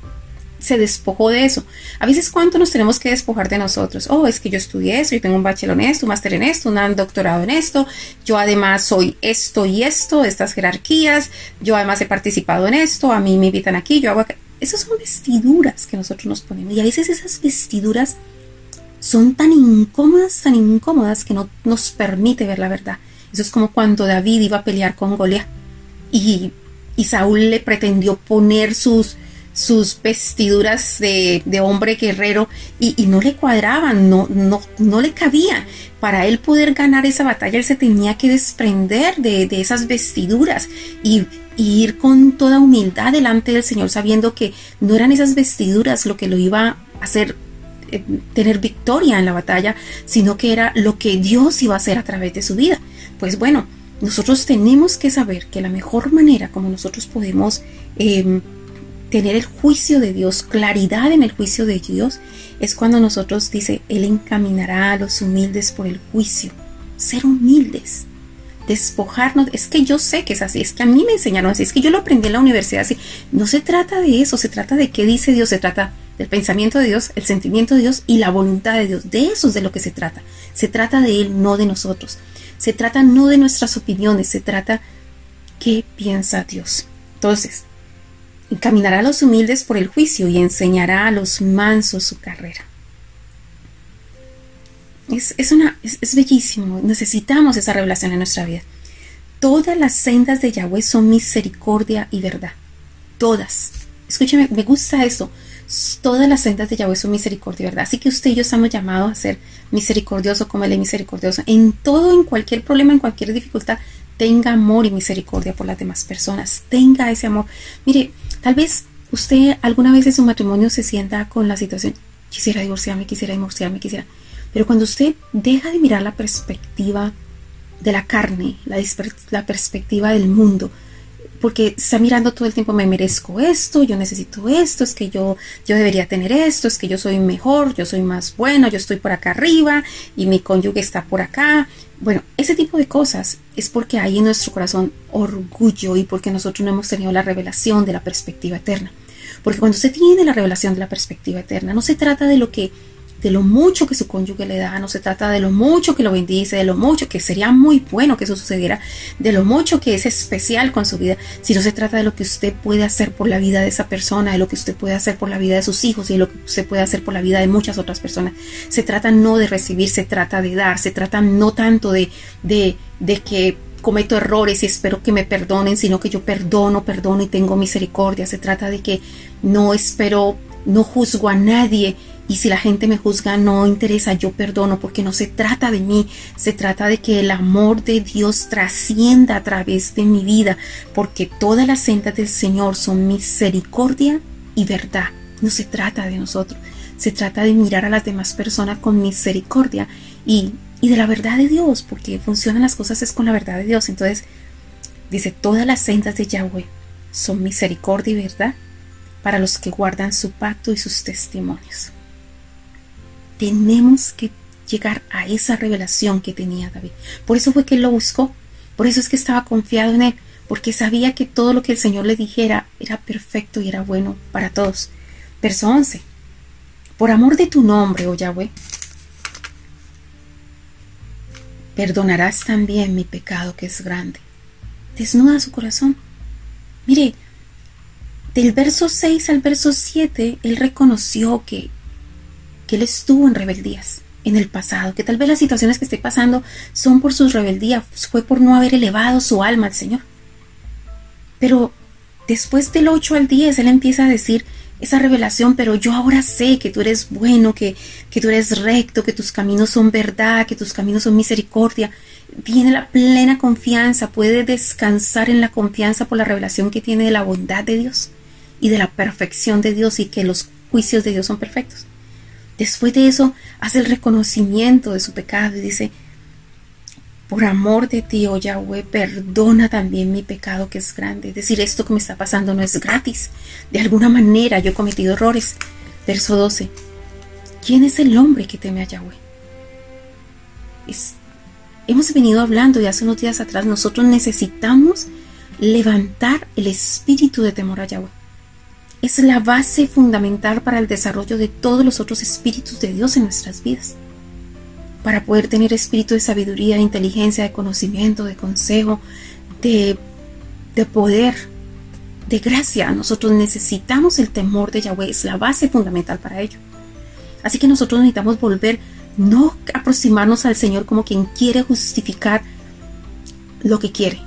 se 0.61 0.77
despojó 0.77 1.29
de 1.29 1.43
eso. 1.43 1.65
A 1.99 2.05
veces, 2.05 2.29
¿cuánto 2.29 2.57
nos 2.57 2.71
tenemos 2.71 2.99
que 2.99 3.09
despojar 3.09 3.49
de 3.49 3.57
nosotros? 3.57 4.07
Oh, 4.09 4.27
es 4.27 4.39
que 4.39 4.49
yo 4.49 4.57
estudié 4.57 5.01
eso, 5.01 5.15
yo 5.15 5.21
tengo 5.21 5.35
un 5.35 5.43
bachelor 5.43 5.79
en 5.81 5.89
esto, 5.89 6.05
un 6.05 6.09
máster 6.09 6.33
en 6.35 6.43
esto, 6.43 6.69
un 6.69 6.95
doctorado 6.95 7.43
en 7.43 7.49
esto, 7.49 7.87
yo 8.23 8.37
además 8.37 8.85
soy 8.85 9.17
esto 9.21 9.65
y 9.65 9.83
esto, 9.83 10.23
estas 10.23 10.53
jerarquías, 10.53 11.31
yo 11.59 11.75
además 11.75 11.99
he 12.01 12.05
participado 12.05 12.67
en 12.67 12.75
esto, 12.75 13.11
a 13.11 13.19
mí 13.19 13.37
me 13.37 13.47
invitan 13.47 13.75
aquí, 13.75 13.99
yo 13.99 14.11
hago 14.11 14.23
Esas 14.59 14.81
son 14.81 14.97
vestiduras 14.99 15.87
que 15.87 15.97
nosotros 15.97 16.27
nos 16.27 16.41
ponemos. 16.41 16.73
Y 16.73 16.79
a 16.79 16.83
veces 16.83 17.09
esas 17.09 17.41
vestiduras 17.41 18.17
son 18.99 19.33
tan 19.33 19.51
incómodas, 19.51 20.41
tan 20.41 20.53
incómodas 20.53 21.25
que 21.25 21.33
no 21.33 21.49
nos 21.63 21.89
permite 21.89 22.45
ver 22.45 22.59
la 22.59 22.69
verdad. 22.69 22.99
Eso 23.33 23.41
es 23.41 23.49
como 23.49 23.71
cuando 23.71 24.05
David 24.05 24.41
iba 24.41 24.57
a 24.57 24.63
pelear 24.63 24.95
con 24.95 25.17
Goliat 25.17 25.47
y, 26.11 26.51
y 26.95 27.03
Saúl 27.05 27.49
le 27.49 27.59
pretendió 27.61 28.17
poner 28.17 28.75
sus, 28.75 29.15
sus 29.61 30.01
vestiduras 30.01 30.97
de, 30.99 31.59
hombre 31.61 31.95
guerrero 31.95 32.49
y, 32.79 33.05
no 33.05 33.21
le 33.21 33.35
cuadraban, 33.35 34.09
no, 34.09 34.27
no, 34.27 34.61
no 34.79 35.01
le 35.01 35.11
cabían. 35.11 35.65
Para 35.99 36.25
él 36.25 36.39
poder 36.39 36.73
ganar 36.73 37.05
esa 37.05 37.23
batalla, 37.23 37.59
él 37.59 37.63
se 37.63 37.75
tenía 37.75 38.17
que 38.17 38.27
desprender 38.27 39.17
de, 39.17 39.47
esas 39.51 39.87
vestiduras 39.87 40.67
y, 41.03 41.25
ir 41.57 41.99
con 41.99 42.31
toda 42.31 42.59
humildad 42.59 43.11
delante 43.11 43.51
del 43.51 43.61
Señor, 43.61 43.89
sabiendo 43.89 44.33
que 44.33 44.53
no 44.79 44.95
eran 44.95 45.11
esas 45.11 45.35
vestiduras 45.35 46.07
lo 46.07 46.17
que 46.17 46.27
lo 46.27 46.37
iba 46.37 46.69
a 46.69 47.03
hacer 47.03 47.35
eh, 47.91 48.01
tener 48.33 48.57
victoria 48.57 49.19
en 49.19 49.25
la 49.25 49.33
batalla, 49.33 49.75
sino 50.05 50.37
que 50.37 50.53
era 50.53 50.71
lo 50.75 50.97
que 50.97 51.17
Dios 51.17 51.61
iba 51.61 51.75
a 51.75 51.77
hacer 51.77 51.99
a 51.99 52.03
través 52.03 52.33
de 52.33 52.41
su 52.41 52.55
vida. 52.55 52.79
Pues 53.19 53.37
bueno, 53.37 53.67
nosotros 53.99 54.47
tenemos 54.47 54.97
que 54.97 55.11
saber 55.11 55.45
que 55.47 55.61
la 55.61 55.69
mejor 55.69 56.11
manera 56.11 56.47
como 56.47 56.69
nosotros 56.69 57.05
podemos 57.05 57.61
em, 57.97 58.41
tener 59.11 59.35
el 59.35 59.45
juicio 59.45 59.99
de 59.99 60.13
Dios, 60.13 60.41
claridad 60.41 61.11
en 61.11 61.21
el 61.21 61.33
juicio 61.33 61.67
de 61.67 61.79
Dios, 61.79 62.19
es 62.59 62.73
cuando 62.73 62.99
nosotros 62.99 63.51
dice, 63.51 63.81
Él 63.89 64.05
encaminará 64.05 64.93
a 64.93 64.97
los 64.97 65.21
humildes 65.21 65.71
por 65.71 65.85
el 65.85 65.99
juicio. 66.11 66.51
Ser 66.95 67.25
humildes, 67.25 68.05
despojarnos, 68.67 69.49
es 69.51 69.67
que 69.67 69.83
yo 69.83 69.99
sé 69.99 70.23
que 70.23 70.33
es 70.33 70.41
así, 70.41 70.61
es 70.61 70.71
que 70.71 70.83
a 70.83 70.85
mí 70.85 71.03
me 71.05 71.13
enseñaron 71.13 71.51
así, 71.51 71.63
es 71.63 71.73
que 71.73 71.81
yo 71.81 71.89
lo 71.89 71.99
aprendí 71.99 72.27
en 72.27 72.33
la 72.33 72.39
universidad 72.39 72.83
así. 72.83 72.97
No 73.31 73.45
se 73.47 73.59
trata 73.59 73.99
de 73.99 74.21
eso, 74.21 74.37
se 74.37 74.49
trata 74.49 74.75
de 74.75 74.89
qué 74.89 75.05
dice 75.05 75.33
Dios, 75.33 75.49
se 75.49 75.59
trata 75.59 75.93
del 76.17 76.27
pensamiento 76.27 76.79
de 76.79 76.85
Dios, 76.85 77.11
el 77.15 77.25
sentimiento 77.25 77.75
de 77.75 77.81
Dios 77.81 78.03
y 78.07 78.17
la 78.17 78.29
voluntad 78.29 78.75
de 78.75 78.87
Dios. 78.87 79.11
De 79.11 79.27
eso 79.27 79.49
es 79.49 79.53
de 79.53 79.61
lo 79.61 79.71
que 79.73 79.79
se 79.79 79.91
trata. 79.91 80.21
Se 80.53 80.69
trata 80.69 81.01
de 81.01 81.19
Él, 81.19 81.41
no 81.41 81.57
de 81.57 81.65
nosotros. 81.65 82.17
Se 82.57 82.71
trata 82.71 83.03
no 83.03 83.27
de 83.27 83.37
nuestras 83.37 83.75
opiniones, 83.75 84.29
se 84.29 84.39
trata 84.39 84.81
qué 85.59 85.83
piensa 85.97 86.45
Dios. 86.45 86.85
Entonces, 87.15 87.65
encaminará 88.51 88.99
a 88.99 89.01
los 89.01 89.23
humildes 89.23 89.63
por 89.63 89.77
el 89.77 89.87
juicio 89.87 90.27
y 90.27 90.37
enseñará 90.37 91.07
a 91.07 91.11
los 91.11 91.41
mansos 91.41 92.03
su 92.03 92.19
carrera. 92.19 92.61
Es, 95.09 95.51
una, 95.51 95.77
es, 95.83 96.15
bellísimo, 96.15 96.79
necesitamos 96.81 97.57
esa 97.57 97.73
revelación 97.73 98.11
en 98.11 98.19
nuestra 98.19 98.45
vida. 98.45 98.61
Todas 99.39 99.77
las 99.77 99.95
sendas 99.95 100.41
de 100.41 100.51
Yahweh 100.51 100.81
son 100.81 101.09
misericordia 101.09 102.07
y 102.11 102.21
verdad. 102.21 102.51
Todas. 103.17 103.71
Escúcheme, 104.07 104.47
me 104.51 104.63
gusta 104.63 105.03
eso. 105.03 105.29
Todas 106.01 106.29
las 106.29 106.41
sendas 106.41 106.69
de 106.69 106.77
Yahweh 106.77 106.95
son 106.95 107.11
misericordia 107.11 107.63
y 107.63 107.69
verdad. 107.69 107.83
Así 107.83 107.97
que 107.97 108.09
usted 108.09 108.31
y 108.31 108.35
yo 108.35 108.41
estamos 108.41 108.69
llamados 108.69 109.11
a 109.11 109.15
ser 109.15 109.37
misericordioso 109.71 110.47
como 110.47 110.63
Él 110.63 110.73
es 110.73 110.79
misericordioso. 110.79 111.43
En 111.45 111.73
todo, 111.73 112.13
en 112.13 112.23
cualquier 112.23 112.63
problema, 112.63 112.93
en 112.93 112.99
cualquier 112.99 113.33
dificultad, 113.33 113.79
tenga 114.21 114.53
amor 114.53 114.85
y 114.85 114.91
misericordia 114.91 115.53
por 115.53 115.65
las 115.65 115.79
demás 115.79 116.03
personas. 116.03 116.61
Tenga 116.69 117.09
ese 117.09 117.25
amor. 117.25 117.47
Mire, 117.87 118.11
tal 118.41 118.53
vez 118.53 118.83
usted 119.11 119.57
alguna 119.63 119.91
vez 119.91 120.05
en 120.05 120.13
su 120.13 120.21
matrimonio 120.21 120.69
se 120.69 120.83
sienta 120.83 121.27
con 121.27 121.47
la 121.47 121.57
situación, 121.57 121.95
quisiera 122.29 122.61
divorciarme, 122.61 123.07
quisiera 123.07 123.33
divorciarme, 123.33 123.79
quisiera 123.79 124.05
pero 124.53 124.67
cuando 124.67 124.83
usted 124.83 125.15
deja 125.33 125.71
de 125.71 125.79
mirar 125.79 126.03
la 126.03 126.11
perspectiva 126.11 127.13
de 127.79 127.91
la 127.91 128.05
carne, 128.05 128.57
la, 128.65 129.45
perspectiva 129.47 130.11
del 130.11 130.27
mundo, 130.27 130.69
porque 131.41 131.73
está 131.75 131.97
mirando 131.97 132.33
todo 132.33 132.47
el 132.47 132.53
tiempo, 132.53 132.71
me 132.71 132.85
merezco 132.85 133.39
esto, 133.39 133.83
yo 133.83 133.97
necesito 133.97 134.47
esto, 134.47 134.83
es 134.83 134.93
que 134.93 135.09
yo, 135.09 135.37
yo 135.65 135.75
debería 135.75 136.07
tener 136.07 136.31
esto, 136.31 136.67
es 136.67 136.77
que 136.77 136.87
yo 136.87 136.97
soy 136.97 137.19
mejor, 137.19 137.73
yo 137.73 137.85
soy 137.85 138.01
más 138.01 138.37
bueno, 138.37 138.67
yo 138.67 138.77
estoy 138.77 138.97
por 138.97 139.11
acá 139.11 139.31
arriba 139.31 139.83
y 140.15 140.27
mi 140.27 140.39
cónyuge 140.39 140.79
está 140.79 141.03
por 141.03 141.19
acá. 141.19 141.67
Bueno, 141.99 142.23
ese 142.37 142.55
tipo 142.55 142.77
de 142.77 142.87
cosas 142.87 143.39
es 143.55 143.69
porque 143.69 143.99
hay 143.99 144.19
en 144.19 144.25
nuestro 144.25 144.53
corazón 144.53 144.93
orgullo 145.11 145.95
y 145.97 146.03
porque 146.03 146.31
nosotros 146.31 146.63
no 146.65 146.71
hemos 146.71 146.87
tenido 146.87 147.11
la 147.11 147.23
revelación 147.23 147.85
de 147.85 147.93
la 147.93 148.03
perspectiva 148.03 148.57
eterna. 148.57 148.91
Porque 149.43 149.59
cuando 149.59 149.75
usted 149.75 149.91
tiene 149.91 150.23
la 150.23 150.33
revelación 150.33 150.75
de 150.75 150.79
la 150.79 150.89
perspectiva 150.89 151.39
eterna, 151.39 151.73
no 151.73 151.81
se 151.81 151.95
trata 151.95 152.27
de 152.27 152.37
lo 152.37 152.51
que 152.51 152.71
de 153.21 153.31
lo 153.31 153.41
mucho 153.41 153.87
que 153.87 153.95
su 153.95 154.07
cónyuge 154.07 154.45
le 154.45 154.57
da, 154.57 154.79
no 154.79 154.87
se 154.87 154.99
trata 154.99 155.29
de 155.29 155.39
lo 155.39 155.51
mucho 155.51 155.95
que 155.95 156.03
lo 156.03 156.11
bendice, 156.11 156.55
de 156.55 156.63
lo 156.63 156.75
mucho 156.75 157.07
que 157.07 157.19
sería 157.19 157.51
muy 157.51 157.83
bueno 157.91 158.17
que 158.17 158.23
eso 158.23 158.35
sucediera, 158.35 158.79
de 159.19 159.31
lo 159.31 159.45
mucho 159.45 159.79
que 159.79 159.93
es 159.93 160.05
especial 160.05 160.71
con 160.71 160.85
su 160.85 160.97
vida, 160.97 161.17
sino 161.41 161.61
se 161.61 161.71
trata 161.71 161.97
de 161.97 162.03
lo 162.03 162.15
que 162.15 162.23
usted 162.23 162.53
puede 162.53 162.83
hacer 162.83 163.11
por 163.11 163.27
la 163.27 163.37
vida 163.37 163.61
de 163.61 163.67
esa 163.67 163.87
persona, 163.87 164.31
de 164.31 164.37
lo 164.37 164.47
que 164.47 164.55
usted 164.55 164.75
puede 164.75 164.95
hacer 164.95 165.17
por 165.17 165.29
la 165.29 165.37
vida 165.37 165.55
de 165.55 165.63
sus 165.63 165.83
hijos 165.83 166.09
y 166.09 166.13
de 166.13 166.19
lo 166.19 166.31
que 166.31 166.37
usted 166.45 166.65
puede 166.65 166.81
hacer 166.81 167.03
por 167.03 167.13
la 167.13 167.21
vida 167.21 167.39
de 167.39 167.47
muchas 167.47 167.77
otras 167.77 167.99
personas. 167.99 168.33
Se 168.69 168.83
trata 168.83 169.11
no 169.11 169.37
de 169.37 169.47
recibir, 169.47 169.89
se 169.89 170.03
trata 170.03 170.41
de 170.41 170.55
dar, 170.55 170.79
se 170.79 170.91
trata 170.91 171.21
no 171.21 171.53
tanto 171.53 171.91
de, 171.91 172.09
de, 172.43 172.75
de 172.99 173.17
que 173.19 173.57
cometo 173.81 174.15
errores 174.15 174.63
y 174.63 174.67
espero 174.67 175.01
que 175.03 175.11
me 175.11 175.25
perdonen, 175.25 175.77
sino 175.77 175.99
que 175.99 176.09
yo 176.09 176.21
perdono, 176.21 176.83
perdono 176.83 177.23
y 177.23 177.27
tengo 177.27 177.55
misericordia. 177.55 178.25
Se 178.25 178.37
trata 178.37 178.69
de 178.69 178.81
que 178.81 179.01
no 179.41 179.73
espero, 179.73 180.37
no 180.65 180.83
juzgo 180.83 181.29
a 181.29 181.35
nadie, 181.35 181.95
y 182.31 182.37
si 182.37 182.47
la 182.47 182.55
gente 182.55 182.87
me 182.87 182.97
juzga, 182.97 183.35
no 183.35 183.67
interesa, 183.67 184.13
yo 184.13 184.31
perdono 184.31 184.79
porque 184.79 185.03
no 185.03 185.11
se 185.11 185.27
trata 185.27 185.69
de 185.69 185.81
mí, 185.81 186.07
se 186.37 186.53
trata 186.53 186.87
de 186.87 186.99
que 186.99 187.19
el 187.19 187.29
amor 187.29 187.83
de 187.83 187.99
Dios 187.99 188.47
trascienda 188.47 189.35
a 189.35 189.43
través 189.43 189.95
de 189.95 190.05
mi 190.05 190.23
vida, 190.23 190.57
porque 190.95 191.25
todas 191.25 191.67
las 191.67 191.81
sendas 191.81 192.15
del 192.15 192.29
Señor 192.29 192.77
son 192.77 193.05
misericordia 193.05 194.21
y 194.55 194.63
verdad. 194.63 195.09
No 195.41 195.49
se 195.49 195.65
trata 195.65 196.05
de 196.05 196.17
nosotros, 196.17 196.57
se 196.95 197.11
trata 197.11 197.43
de 197.43 197.51
mirar 197.51 197.83
a 197.83 197.89
las 197.89 198.05
demás 198.05 198.33
personas 198.33 198.77
con 198.77 199.01
misericordia 199.01 199.89
y, 200.25 200.53
de 200.81 200.95
la 200.95 201.07
verdad 201.07 201.35
de 201.35 201.49
Dios, 201.49 201.81
porque 201.83 202.17
funcionan 202.17 202.61
las 202.61 202.75
cosas 202.75 203.01
es 203.01 203.11
con 203.11 203.25
la 203.25 203.33
verdad 203.33 203.57
de 203.57 203.65
Dios. 203.65 203.89
Entonces, 203.89 204.23
dice, 205.09 205.31
todas 205.31 205.65
las 205.65 205.81
sendas 205.81 206.15
de 206.15 206.27
Yahweh 206.27 206.65
son 207.11 207.43
misericordia 207.43 208.13
y 208.13 208.23
verdad 208.23 208.55
para 209.21 209.37
los 209.37 209.57
que 209.57 209.69
guardan 209.69 210.13
su 210.13 210.31
pacto 210.31 210.71
y 210.71 210.77
sus 210.77 211.03
testimonios 211.03 211.91
tenemos 213.41 214.13
que 214.13 214.29
llegar 214.69 215.01
a 215.09 215.25
esa 215.25 215.55
revelación 215.55 216.21
que 216.21 216.31
tenía 216.31 216.69
David. 216.69 216.91
Por 217.25 217.37
eso 217.37 217.51
fue 217.51 217.65
que 217.65 217.73
él 217.73 217.81
lo 217.81 217.89
buscó, 217.89 218.31
por 218.75 218.85
eso 218.85 218.99
es 218.99 219.09
que 219.09 219.15
estaba 219.15 219.45
confiado 219.45 219.95
en 219.95 220.03
él, 220.03 220.15
porque 220.47 220.71
sabía 220.71 221.15
que 221.15 221.25
todo 221.25 221.51
lo 221.51 221.63
que 221.63 221.71
el 221.71 221.79
Señor 221.79 222.05
le 222.05 222.15
dijera 222.15 222.67
era 222.79 222.97
perfecto 222.97 223.59
y 223.59 223.67
era 223.67 223.81
bueno 223.81 224.15
para 224.31 224.51
todos. 224.51 224.89
Verso 225.41 225.69
11. 225.69 226.01
Por 226.99 227.09
amor 227.09 227.35
de 227.35 227.47
tu 227.47 227.63
nombre, 227.63 228.05
oh 228.05 228.13
Yahweh, 228.13 228.51
perdonarás 231.75 232.41
también 232.41 232.93
mi 232.93 233.05
pecado 233.05 233.55
que 233.55 233.65
es 233.65 233.81
grande. 233.81 234.19
Desnuda 234.95 235.39
su 235.39 235.49
corazón. 235.49 235.95
Mire, 236.85 237.15
del 238.35 238.51
verso 238.51 238.87
6 238.87 239.31
al 239.31 239.39
verso 239.39 239.73
7, 239.73 240.37
él 240.43 240.57
reconoció 240.57 241.41
que 241.43 241.71
que 242.71 242.77
él 242.77 242.83
estuvo 242.83 243.27
en 243.27 243.35
rebeldías 243.35 243.99
en 244.23 244.37
el 244.37 244.47
pasado, 244.47 244.95
que 244.95 245.03
tal 245.03 245.17
vez 245.17 245.27
las 245.27 245.39
situaciones 245.39 245.77
que 245.77 245.83
esté 245.83 245.97
pasando 245.97 246.41
son 246.71 247.01
por 247.01 247.13
sus 247.13 247.33
rebeldías, 247.33 247.83
fue 248.09 248.23
por 248.23 248.39
no 248.39 248.55
haber 248.55 248.73
elevado 248.73 249.19
su 249.19 249.43
alma 249.43 249.67
al 249.67 249.73
Señor. 249.73 249.99
Pero 251.37 251.73
después 252.29 252.71
del 252.71 252.87
8 252.87 253.15
al 253.15 253.27
10, 253.27 253.59
él 253.59 253.67
empieza 253.67 254.05
a 254.05 254.07
decir 254.07 254.45
esa 254.79 254.99
revelación, 254.99 255.57
pero 255.57 255.75
yo 255.75 255.91
ahora 255.91 256.21
sé 256.21 256.59
que 256.59 256.69
tú 256.69 256.79
eres 256.79 257.07
bueno, 257.09 257.53
que, 257.53 257.75
que 258.09 258.21
tú 258.21 258.29
eres 258.29 258.61
recto, 258.61 259.03
que 259.03 259.11
tus 259.11 259.33
caminos 259.33 259.71
son 259.71 259.91
verdad, 259.91 260.47
que 260.47 260.55
tus 260.55 260.71
caminos 260.71 261.03
son 261.03 261.17
misericordia. 261.17 261.91
Tiene 262.45 262.71
la 262.71 262.87
plena 262.87 263.37
confianza, 263.37 264.11
puede 264.11 264.45
descansar 264.45 265.29
en 265.29 265.41
la 265.41 265.49
confianza 265.49 266.05
por 266.05 266.17
la 266.17 266.23
revelación 266.23 266.71
que 266.71 266.79
tiene 266.79 267.03
de 267.03 267.11
la 267.11 267.23
bondad 267.23 267.65
de 267.65 267.79
Dios 267.79 268.11
y 268.61 268.69
de 268.69 268.77
la 268.77 268.89
perfección 268.89 269.59
de 269.59 269.73
Dios 269.73 269.99
y 269.99 270.05
que 270.05 270.23
los 270.23 270.47
juicios 270.71 271.03
de 271.03 271.11
Dios 271.11 271.25
son 271.25 271.37
perfectos. 271.37 271.85
Después 272.61 272.93
de 272.93 273.07
eso, 273.07 273.33
hace 273.59 273.79
el 273.79 273.85
reconocimiento 273.85 274.93
de 274.93 274.99
su 274.99 275.13
pecado 275.13 275.57
y 275.57 275.61
dice, 275.61 275.89
por 277.27 277.43
amor 277.43 277.89
de 277.89 278.03
ti, 278.03 278.27
oh 278.27 278.37
Yahweh, 278.37 278.83
perdona 278.83 279.67
también 279.67 280.11
mi 280.11 280.21
pecado 280.21 280.69
que 280.69 280.77
es 280.77 280.95
grande. 280.95 281.29
Es 281.29 281.33
decir, 281.33 281.59
esto 281.59 281.85
que 281.85 281.93
me 281.93 281.97
está 281.97 282.17
pasando 282.17 282.53
no 282.53 282.61
es 282.61 282.79
gratis. 282.79 283.31
De 283.71 283.79
alguna 283.79 284.09
manera 284.09 284.59
yo 284.59 284.69
he 284.69 284.73
cometido 284.75 285.13
errores. 285.13 285.55
Verso 286.05 286.35
12. 286.35 286.69
¿Quién 287.65 287.83
es 287.83 287.97
el 287.97 288.15
hombre 288.15 288.45
que 288.45 288.59
teme 288.59 288.83
a 288.83 288.85
Yahweh? 288.85 289.15
hemos 291.87 292.13
venido 292.13 292.41
hablando 292.41 292.79
y 292.79 292.85
hace 292.85 293.05
unos 293.05 293.17
días 293.17 293.41
atrás, 293.41 293.65
nosotros 293.65 294.05
necesitamos 294.05 295.07
levantar 295.59 296.47
el 296.55 296.67
espíritu 296.67 297.41
de 297.41 297.53
temor 297.53 297.79
a 297.79 297.87
Yahweh 297.87 298.20
es 299.01 299.19
la 299.19 299.39
base 299.39 299.87
fundamental 299.87 300.61
para 300.61 300.79
el 300.79 300.87
desarrollo 300.87 301.37
de 301.37 301.47
todos 301.47 301.83
los 301.83 301.99
otros 301.99 302.21
espíritus 302.21 302.79
de 302.79 302.93
Dios 302.93 303.17
en 303.17 303.23
nuestras 303.23 303.63
vidas. 303.63 303.95
Para 305.03 305.23
poder 305.23 305.47
tener 305.47 305.73
espíritu 305.73 306.13
de 306.13 306.19
sabiduría, 306.19 306.75
de 306.75 306.83
inteligencia, 306.83 307.43
de 307.43 307.51
conocimiento, 307.51 308.23
de 308.23 308.35
consejo, 308.35 308.99
de, 309.61 309.97
de 310.75 310.85
poder, 310.85 311.35
de 312.29 312.39
gracia, 312.39 312.91
nosotros 312.91 313.31
necesitamos 313.31 314.19
el 314.19 314.29
temor 314.29 314.71
de 314.71 314.81
Yahweh, 314.81 315.09
es 315.09 315.25
la 315.25 315.37
base 315.37 315.67
fundamental 315.67 316.19
para 316.19 316.39
ello. 316.39 316.59
Así 317.43 317.57
que 317.57 317.67
nosotros 317.67 318.01
necesitamos 318.01 318.39
volver, 318.39 318.79
no 319.17 319.57
aproximarnos 319.73 320.45
al 320.45 320.55
Señor 320.55 320.85
como 320.85 321.03
quien 321.03 321.25
quiere 321.25 321.63
justificar 321.63 322.43
lo 323.63 323.79
que 323.79 323.91
quiere, 323.91 324.19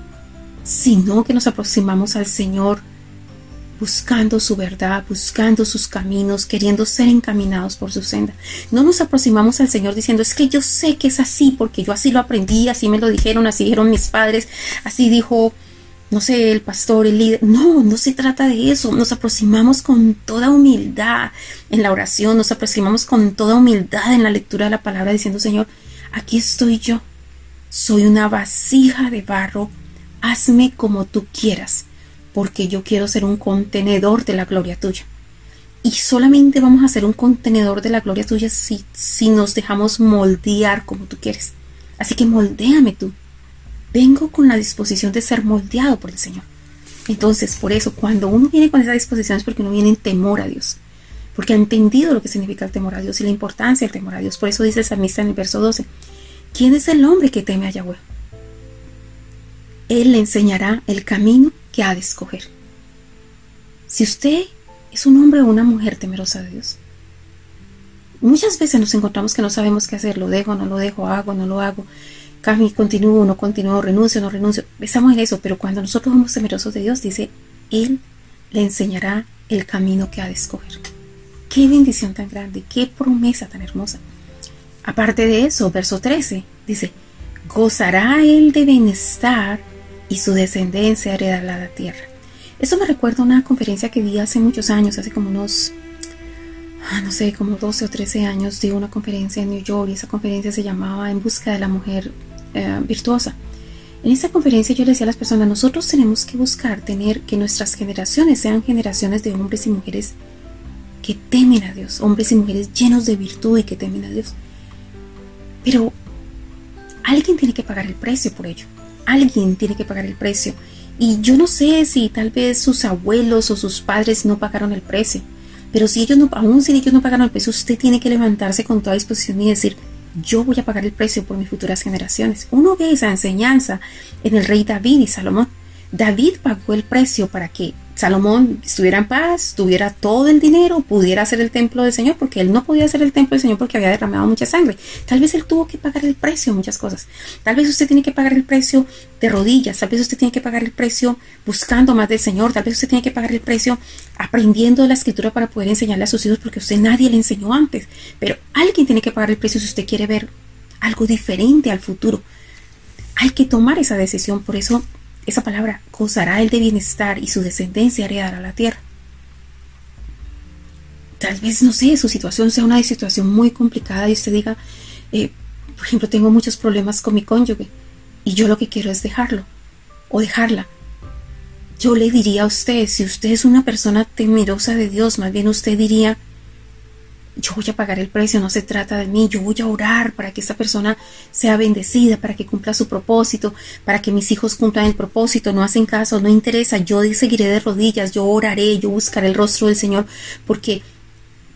sino 0.64 1.22
que 1.22 1.32
nos 1.34 1.46
aproximamos 1.46 2.16
al 2.16 2.26
Señor 2.26 2.80
buscando 3.78 4.40
su 4.40 4.56
verdad, 4.56 5.04
buscando 5.08 5.64
sus 5.64 5.88
caminos, 5.88 6.46
queriendo 6.46 6.86
ser 6.86 7.08
encaminados 7.08 7.76
por 7.76 7.92
su 7.92 8.02
senda. 8.02 8.34
No 8.70 8.82
nos 8.82 9.00
aproximamos 9.00 9.60
al 9.60 9.68
Señor 9.68 9.94
diciendo, 9.94 10.22
es 10.22 10.34
que 10.34 10.48
yo 10.48 10.62
sé 10.62 10.96
que 10.96 11.08
es 11.08 11.20
así, 11.20 11.54
porque 11.56 11.82
yo 11.82 11.92
así 11.92 12.10
lo 12.10 12.20
aprendí, 12.20 12.68
así 12.68 12.88
me 12.88 12.98
lo 12.98 13.08
dijeron, 13.08 13.46
así 13.46 13.64
dijeron 13.64 13.90
mis 13.90 14.08
padres, 14.08 14.48
así 14.84 15.10
dijo, 15.10 15.52
no 16.10 16.20
sé, 16.20 16.52
el 16.52 16.60
pastor, 16.60 17.06
el 17.06 17.18
líder. 17.18 17.42
No, 17.42 17.82
no 17.82 17.96
se 17.96 18.12
trata 18.12 18.46
de 18.46 18.70
eso. 18.70 18.92
Nos 18.92 19.10
aproximamos 19.12 19.82
con 19.82 20.14
toda 20.14 20.50
humildad 20.50 21.32
en 21.70 21.82
la 21.82 21.92
oración, 21.92 22.36
nos 22.36 22.52
aproximamos 22.52 23.04
con 23.04 23.34
toda 23.34 23.56
humildad 23.56 24.14
en 24.14 24.22
la 24.22 24.30
lectura 24.30 24.66
de 24.66 24.70
la 24.70 24.82
palabra 24.82 25.12
diciendo, 25.12 25.40
Señor, 25.40 25.66
aquí 26.12 26.38
estoy 26.38 26.78
yo. 26.78 27.00
Soy 27.70 28.06
una 28.06 28.28
vasija 28.28 29.10
de 29.10 29.22
barro, 29.22 29.68
hazme 30.20 30.72
como 30.76 31.04
tú 31.04 31.26
quieras 31.32 31.86
porque 32.34 32.68
yo 32.68 32.82
quiero 32.82 33.08
ser 33.08 33.24
un 33.24 33.36
contenedor 33.36 34.24
de 34.24 34.34
la 34.34 34.44
gloria 34.44 34.76
tuya. 34.76 35.04
Y 35.84 35.92
solamente 35.92 36.60
vamos 36.60 36.82
a 36.82 36.88
ser 36.88 37.04
un 37.04 37.12
contenedor 37.12 37.80
de 37.80 37.90
la 37.90 38.00
gloria 38.00 38.26
tuya 38.26 38.50
si, 38.50 38.84
si 38.92 39.28
nos 39.28 39.54
dejamos 39.54 40.00
moldear 40.00 40.84
como 40.84 41.04
tú 41.04 41.16
quieres. 41.20 41.52
Así 41.96 42.14
que 42.14 42.26
moldéame 42.26 42.92
tú. 42.92 43.12
Vengo 43.92 44.30
con 44.30 44.48
la 44.48 44.56
disposición 44.56 45.12
de 45.12 45.20
ser 45.20 45.44
moldeado 45.44 46.00
por 46.00 46.10
el 46.10 46.18
Señor. 46.18 46.42
Entonces, 47.06 47.56
por 47.56 47.70
eso, 47.70 47.92
cuando 47.92 48.28
uno 48.28 48.48
viene 48.48 48.70
con 48.70 48.80
esa 48.80 48.92
disposición 48.92 49.38
es 49.38 49.44
porque 49.44 49.62
uno 49.62 49.70
viene 49.70 49.90
en 49.90 49.96
temor 49.96 50.40
a 50.40 50.48
Dios. 50.48 50.78
Porque 51.36 51.52
ha 51.52 51.56
entendido 51.56 52.14
lo 52.14 52.22
que 52.22 52.28
significa 52.28 52.64
el 52.64 52.72
temor 52.72 52.94
a 52.96 53.00
Dios 53.00 53.20
y 53.20 53.24
la 53.24 53.30
importancia 53.30 53.86
del 53.86 53.92
temor 53.92 54.14
a 54.14 54.18
Dios. 54.18 54.38
Por 54.38 54.48
eso 54.48 54.64
dice 54.64 54.80
el 54.80 54.86
salmista 54.86 55.22
en 55.22 55.28
el 55.28 55.34
verso 55.34 55.60
12, 55.60 55.84
¿quién 56.52 56.74
es 56.74 56.88
el 56.88 57.04
hombre 57.04 57.30
que 57.30 57.42
teme 57.42 57.68
a 57.68 57.70
Yahweh? 57.70 57.96
Él 59.88 60.12
le 60.12 60.18
enseñará 60.18 60.82
el 60.86 61.04
camino 61.04 61.52
que 61.74 61.82
ha 61.82 61.94
de 61.94 62.00
escoger. 62.00 62.44
Si 63.86 64.04
usted 64.04 64.42
es 64.92 65.06
un 65.06 65.16
hombre 65.16 65.40
o 65.40 65.46
una 65.46 65.64
mujer 65.64 65.96
temerosa 65.96 66.42
de 66.42 66.50
Dios, 66.50 66.76
muchas 68.20 68.58
veces 68.58 68.78
nos 68.78 68.94
encontramos 68.94 69.34
que 69.34 69.42
no 69.42 69.50
sabemos 69.50 69.88
qué 69.88 69.96
hacer, 69.96 70.16
lo 70.16 70.28
dejo, 70.28 70.54
no 70.54 70.66
lo 70.66 70.76
dejo, 70.76 71.08
hago, 71.08 71.34
no 71.34 71.46
lo 71.46 71.60
hago, 71.60 71.84
cambio, 72.40 72.72
continúo, 72.72 73.24
no 73.24 73.36
continúo, 73.36 73.82
renuncio, 73.82 74.20
no 74.20 74.30
renuncio. 74.30 74.64
Estamos 74.78 75.12
en 75.14 75.18
eso, 75.18 75.40
pero 75.40 75.58
cuando 75.58 75.80
nosotros 75.80 76.12
somos 76.12 76.32
temerosos 76.32 76.72
de 76.74 76.80
Dios, 76.80 77.02
dice, 77.02 77.28
Él 77.70 77.98
le 78.52 78.62
enseñará 78.62 79.26
el 79.48 79.66
camino 79.66 80.10
que 80.10 80.22
ha 80.22 80.26
de 80.26 80.34
escoger. 80.34 80.78
Qué 81.48 81.66
bendición 81.66 82.14
tan 82.14 82.28
grande, 82.28 82.62
qué 82.72 82.86
promesa 82.86 83.48
tan 83.48 83.62
hermosa. 83.62 83.98
Aparte 84.84 85.26
de 85.26 85.46
eso, 85.46 85.70
verso 85.70 85.98
13 86.00 86.44
dice, 86.66 86.92
gozará 87.48 88.22
él 88.22 88.52
de 88.52 88.64
bienestar 88.64 89.73
y 90.14 90.16
su 90.16 90.32
descendencia 90.32 91.14
heredará 91.14 91.58
la 91.58 91.68
tierra. 91.68 91.98
Eso 92.60 92.78
me 92.78 92.86
recuerda 92.86 93.24
a 93.24 93.26
una 93.26 93.42
conferencia 93.42 93.90
que 93.90 94.00
di 94.00 94.20
hace 94.20 94.38
muchos 94.38 94.70
años, 94.70 94.96
hace 94.96 95.10
como 95.10 95.28
unos, 95.28 95.72
ah, 96.88 97.00
no 97.00 97.10
sé, 97.10 97.32
como 97.32 97.56
12 97.56 97.86
o 97.86 97.90
13 97.90 98.24
años, 98.24 98.60
di 98.60 98.70
una 98.70 98.88
conferencia 98.88 99.42
en 99.42 99.50
New 99.50 99.64
York 99.64 99.90
y 99.90 99.94
esa 99.94 100.06
conferencia 100.06 100.52
se 100.52 100.62
llamaba 100.62 101.10
En 101.10 101.20
busca 101.20 101.50
de 101.50 101.58
la 101.58 101.66
mujer 101.66 102.12
eh, 102.54 102.80
virtuosa. 102.86 103.34
En 104.04 104.12
esa 104.12 104.28
conferencia 104.28 104.72
yo 104.72 104.84
le 104.84 104.92
decía 104.92 105.04
a 105.04 105.08
las 105.08 105.16
personas, 105.16 105.48
nosotros 105.48 105.88
tenemos 105.88 106.24
que 106.24 106.36
buscar 106.36 106.80
tener 106.80 107.22
que 107.22 107.36
nuestras 107.36 107.74
generaciones 107.74 108.38
sean 108.38 108.62
generaciones 108.62 109.24
de 109.24 109.34
hombres 109.34 109.66
y 109.66 109.70
mujeres 109.70 110.12
que 111.02 111.14
temen 111.14 111.64
a 111.64 111.74
Dios, 111.74 112.00
hombres 112.00 112.30
y 112.30 112.36
mujeres 112.36 112.72
llenos 112.72 113.04
de 113.04 113.16
virtud 113.16 113.58
y 113.58 113.64
que 113.64 113.74
temen 113.74 114.04
a 114.04 114.10
Dios. 114.10 114.32
Pero 115.64 115.92
alguien 117.02 117.36
tiene 117.36 117.52
que 117.52 117.64
pagar 117.64 117.86
el 117.86 117.94
precio 117.94 118.32
por 118.32 118.46
ello. 118.46 118.66
Alguien 119.06 119.56
tiene 119.56 119.76
que 119.76 119.84
pagar 119.84 120.04
el 120.04 120.14
precio. 120.14 120.54
Y 120.98 121.20
yo 121.20 121.36
no 121.36 121.46
sé 121.46 121.84
si 121.84 122.08
tal 122.08 122.30
vez 122.30 122.58
sus 122.58 122.84
abuelos 122.84 123.50
o 123.50 123.56
sus 123.56 123.80
padres 123.80 124.24
no 124.24 124.38
pagaron 124.38 124.72
el 124.72 124.80
precio. 124.80 125.22
Pero 125.72 125.88
si 125.88 126.02
ellos 126.02 126.16
no, 126.16 126.28
aún 126.32 126.62
si 126.62 126.72
ellos 126.72 126.92
no 126.92 127.02
pagaron 127.02 127.24
el 127.24 127.30
precio, 127.30 127.50
usted 127.50 127.76
tiene 127.76 127.98
que 127.98 128.08
levantarse 128.08 128.64
con 128.64 128.80
toda 128.80 128.94
disposición 128.94 129.40
y 129.40 129.48
decir, 129.48 129.76
yo 130.22 130.44
voy 130.44 130.58
a 130.60 130.64
pagar 130.64 130.84
el 130.84 130.92
precio 130.92 131.24
por 131.24 131.36
mis 131.36 131.48
futuras 131.48 131.82
generaciones. 131.82 132.46
Uno 132.52 132.76
ve 132.76 132.92
esa 132.92 133.10
enseñanza 133.10 133.80
en 134.22 134.36
el 134.36 134.44
rey 134.44 134.62
David 134.62 135.00
y 135.00 135.06
Salomón. 135.08 135.48
David 135.90 136.34
pagó 136.42 136.74
el 136.74 136.84
precio 136.84 137.26
para 137.26 137.48
que 137.48 137.74
Salomón 137.94 138.60
estuviera 138.64 138.98
en 138.98 139.06
paz, 139.06 139.54
tuviera 139.56 139.90
todo 139.90 140.26
el 140.26 140.40
dinero, 140.40 140.80
pudiera 140.80 141.22
hacer 141.22 141.40
el 141.40 141.50
templo 141.50 141.84
del 141.84 141.92
Señor, 141.92 142.16
porque 142.18 142.40
él 142.40 142.52
no 142.52 142.64
podía 142.64 142.84
hacer 142.84 143.02
el 143.02 143.12
templo 143.12 143.34
del 143.36 143.40
Señor 143.40 143.58
porque 143.58 143.76
había 143.76 143.88
derramado 143.88 144.26
mucha 144.26 144.46
sangre. 144.46 144.76
Tal 145.06 145.20
vez 145.20 145.34
él 145.34 145.44
tuvo 145.44 145.68
que 145.68 145.78
pagar 145.78 146.04
el 146.04 146.16
precio 146.16 146.52
muchas 146.54 146.76
cosas. 146.76 147.06
Tal 147.44 147.54
vez 147.54 147.68
usted 147.68 147.86
tiene 147.86 148.02
que 148.02 148.10
pagar 148.10 148.32
el 148.32 148.42
precio 148.42 148.86
de 149.20 149.28
rodillas, 149.28 149.78
tal 149.78 149.88
vez 149.90 150.00
usted 150.00 150.18
tiene 150.18 150.32
que 150.32 150.40
pagar 150.40 150.64
el 150.64 150.72
precio 150.72 151.18
buscando 151.46 151.94
más 151.94 152.08
del 152.08 152.18
Señor, 152.18 152.52
tal 152.52 152.64
vez 152.64 152.74
usted 152.74 152.88
tiene 152.88 153.02
que 153.02 153.12
pagar 153.12 153.30
el 153.30 153.40
precio 153.40 153.78
aprendiendo 154.18 154.86
la 154.86 154.94
escritura 154.94 155.30
para 155.30 155.48
poder 155.48 155.68
enseñarle 155.68 156.04
a 156.04 156.08
sus 156.08 156.26
hijos 156.26 156.38
porque 156.38 156.58
usted 156.58 156.78
nadie 156.78 157.08
le 157.10 157.16
enseñó 157.16 157.54
antes. 157.54 157.86
Pero 158.18 158.36
alguien 158.52 158.86
tiene 158.86 159.02
que 159.02 159.12
pagar 159.12 159.30
el 159.30 159.36
precio 159.36 159.60
si 159.60 159.66
usted 159.66 159.86
quiere 159.86 160.06
ver 160.06 160.28
algo 160.80 161.06
diferente 161.06 161.70
al 161.70 161.78
futuro. 161.78 162.22
Hay 163.16 163.30
que 163.30 163.44
tomar 163.44 163.78
esa 163.78 163.96
decisión, 163.96 164.42
por 164.42 164.56
eso 164.56 164.82
esa 165.26 165.42
palabra 165.42 165.80
gozará 165.92 166.40
el 166.42 166.50
de 166.50 166.58
bienestar 166.58 167.18
y 167.18 167.28
su 167.28 167.40
descendencia 167.40 168.04
heredará 168.04 168.40
la 168.40 168.52
tierra. 168.52 168.78
Tal 171.18 171.38
vez, 171.40 171.62
no 171.62 171.72
sé, 171.72 171.96
su 171.96 172.08
situación 172.08 172.50
sea 172.50 172.64
una 172.64 172.82
situación 172.82 173.32
muy 173.32 173.50
complicada 173.50 174.08
y 174.08 174.12
usted 174.12 174.32
diga, 174.32 174.56
eh, 175.12 175.30
por 175.76 175.86
ejemplo, 175.86 176.08
tengo 176.08 176.30
muchos 176.30 176.56
problemas 176.56 177.00
con 177.00 177.14
mi 177.14 177.22
cónyuge 177.22 177.68
y 178.24 178.34
yo 178.34 178.48
lo 178.48 178.58
que 178.58 178.68
quiero 178.68 178.90
es 178.90 179.02
dejarlo 179.02 179.44
o 180.08 180.20
dejarla. 180.20 180.66
Yo 181.80 181.94
le 181.94 182.10
diría 182.10 182.42
a 182.42 182.46
usted, 182.46 182.86
si 182.88 183.04
usted 183.04 183.30
es 183.30 183.44
una 183.44 183.64
persona 183.64 184.04
temerosa 184.04 184.74
de 184.74 184.88
Dios, 184.88 185.18
más 185.18 185.32
bien 185.32 185.48
usted 185.48 185.76
diría, 185.76 186.18
yo 187.36 187.54
voy 187.56 187.64
a 187.68 187.74
pagar 187.74 187.98
el 187.98 188.08
precio, 188.08 188.40
no 188.40 188.48
se 188.48 188.62
trata 188.62 188.96
de 188.96 189.06
mí, 189.06 189.28
yo 189.28 189.40
voy 189.40 189.56
a 189.60 189.66
orar 189.66 190.12
para 190.12 190.32
que 190.32 190.40
esta 190.40 190.54
persona 190.54 190.96
sea 191.32 191.56
bendecida, 191.56 192.16
para 192.16 192.34
que 192.34 192.46
cumpla 192.46 192.74
su 192.74 192.86
propósito, 192.86 193.54
para 193.84 194.00
que 194.00 194.12
mis 194.12 194.30
hijos 194.30 194.54
cumplan 194.54 194.86
el 194.86 194.94
propósito, 194.94 195.52
no 195.52 195.62
hacen 195.62 195.86
caso, 195.86 196.20
no 196.20 196.28
interesa, 196.28 196.78
yo 196.78 197.02
seguiré 197.12 197.46
de 197.46 197.60
rodillas, 197.60 198.12
yo 198.12 198.24
oraré, 198.24 198.78
yo 198.78 198.90
buscaré 198.90 199.26
el 199.26 199.34
rostro 199.34 199.66
del 199.66 199.76
Señor, 199.76 200.06
porque 200.46 200.82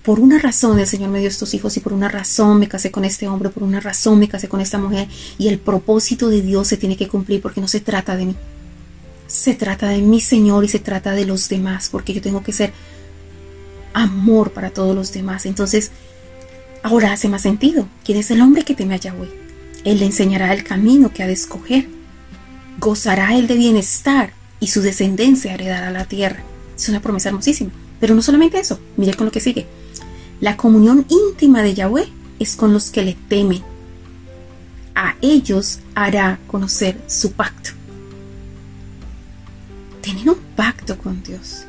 por 0.02 0.20
una 0.20 0.38
razón 0.38 0.78
el 0.78 0.86
Señor 0.86 1.10
me 1.10 1.20
dio 1.20 1.28
estos 1.28 1.54
hijos 1.54 1.76
y 1.76 1.80
por 1.80 1.92
una 1.92 2.08
razón 2.08 2.58
me 2.58 2.68
casé 2.68 2.90
con 2.90 3.04
este 3.04 3.28
hombre, 3.28 3.50
por 3.50 3.62
una 3.62 3.78
razón 3.78 4.18
me 4.18 4.28
casé 4.28 4.48
con 4.48 4.60
esta 4.60 4.78
mujer 4.78 5.06
y 5.38 5.48
el 5.48 5.58
propósito 5.58 6.28
de 6.28 6.40
Dios 6.40 6.66
se 6.66 6.76
tiene 6.76 6.96
que 6.96 7.08
cumplir 7.08 7.40
porque 7.40 7.60
no 7.60 7.68
se 7.68 7.80
trata 7.80 8.16
de 8.16 8.26
mí. 8.26 8.36
Se 9.26 9.52
trata 9.52 9.90
de 9.90 9.98
mi 9.98 10.20
Señor 10.22 10.64
y 10.64 10.68
se 10.68 10.78
trata 10.78 11.12
de 11.12 11.26
los 11.26 11.50
demás, 11.50 11.90
porque 11.90 12.14
yo 12.14 12.22
tengo 12.22 12.42
que 12.42 12.52
ser 12.52 12.72
amor 13.98 14.52
para 14.52 14.70
todos 14.70 14.94
los 14.94 15.12
demás. 15.12 15.46
Entonces, 15.46 15.90
ahora 16.82 17.12
hace 17.12 17.28
más 17.28 17.42
sentido. 17.42 17.88
¿Quién 18.04 18.18
es 18.18 18.30
el 18.30 18.40
hombre 18.40 18.64
que 18.64 18.74
teme 18.74 18.94
a 18.94 18.98
Yahweh? 18.98 19.28
Él 19.84 20.00
le 20.00 20.06
enseñará 20.06 20.52
el 20.52 20.64
camino 20.64 21.12
que 21.12 21.22
ha 21.22 21.26
de 21.26 21.32
escoger. 21.32 21.88
Gozará 22.78 23.36
él 23.36 23.46
de 23.46 23.56
bienestar 23.56 24.32
y 24.60 24.68
su 24.68 24.80
descendencia 24.82 25.54
heredará 25.54 25.90
la 25.90 26.04
tierra. 26.04 26.42
Es 26.76 26.88
una 26.88 27.00
promesa 27.00 27.28
hermosísima. 27.28 27.70
Pero 28.00 28.14
no 28.14 28.22
solamente 28.22 28.60
eso, 28.60 28.78
mire 28.96 29.14
con 29.14 29.26
lo 29.26 29.32
que 29.32 29.40
sigue. 29.40 29.66
La 30.40 30.56
comunión 30.56 31.04
íntima 31.08 31.62
de 31.62 31.74
Yahweh 31.74 32.08
es 32.38 32.54
con 32.54 32.72
los 32.72 32.90
que 32.90 33.02
le 33.02 33.14
temen. 33.28 33.62
A 34.94 35.16
ellos 35.20 35.80
hará 35.94 36.38
conocer 36.46 37.00
su 37.08 37.32
pacto. 37.32 37.70
Tener 40.00 40.28
un 40.30 40.38
pacto 40.54 40.96
con 40.96 41.22
Dios 41.22 41.67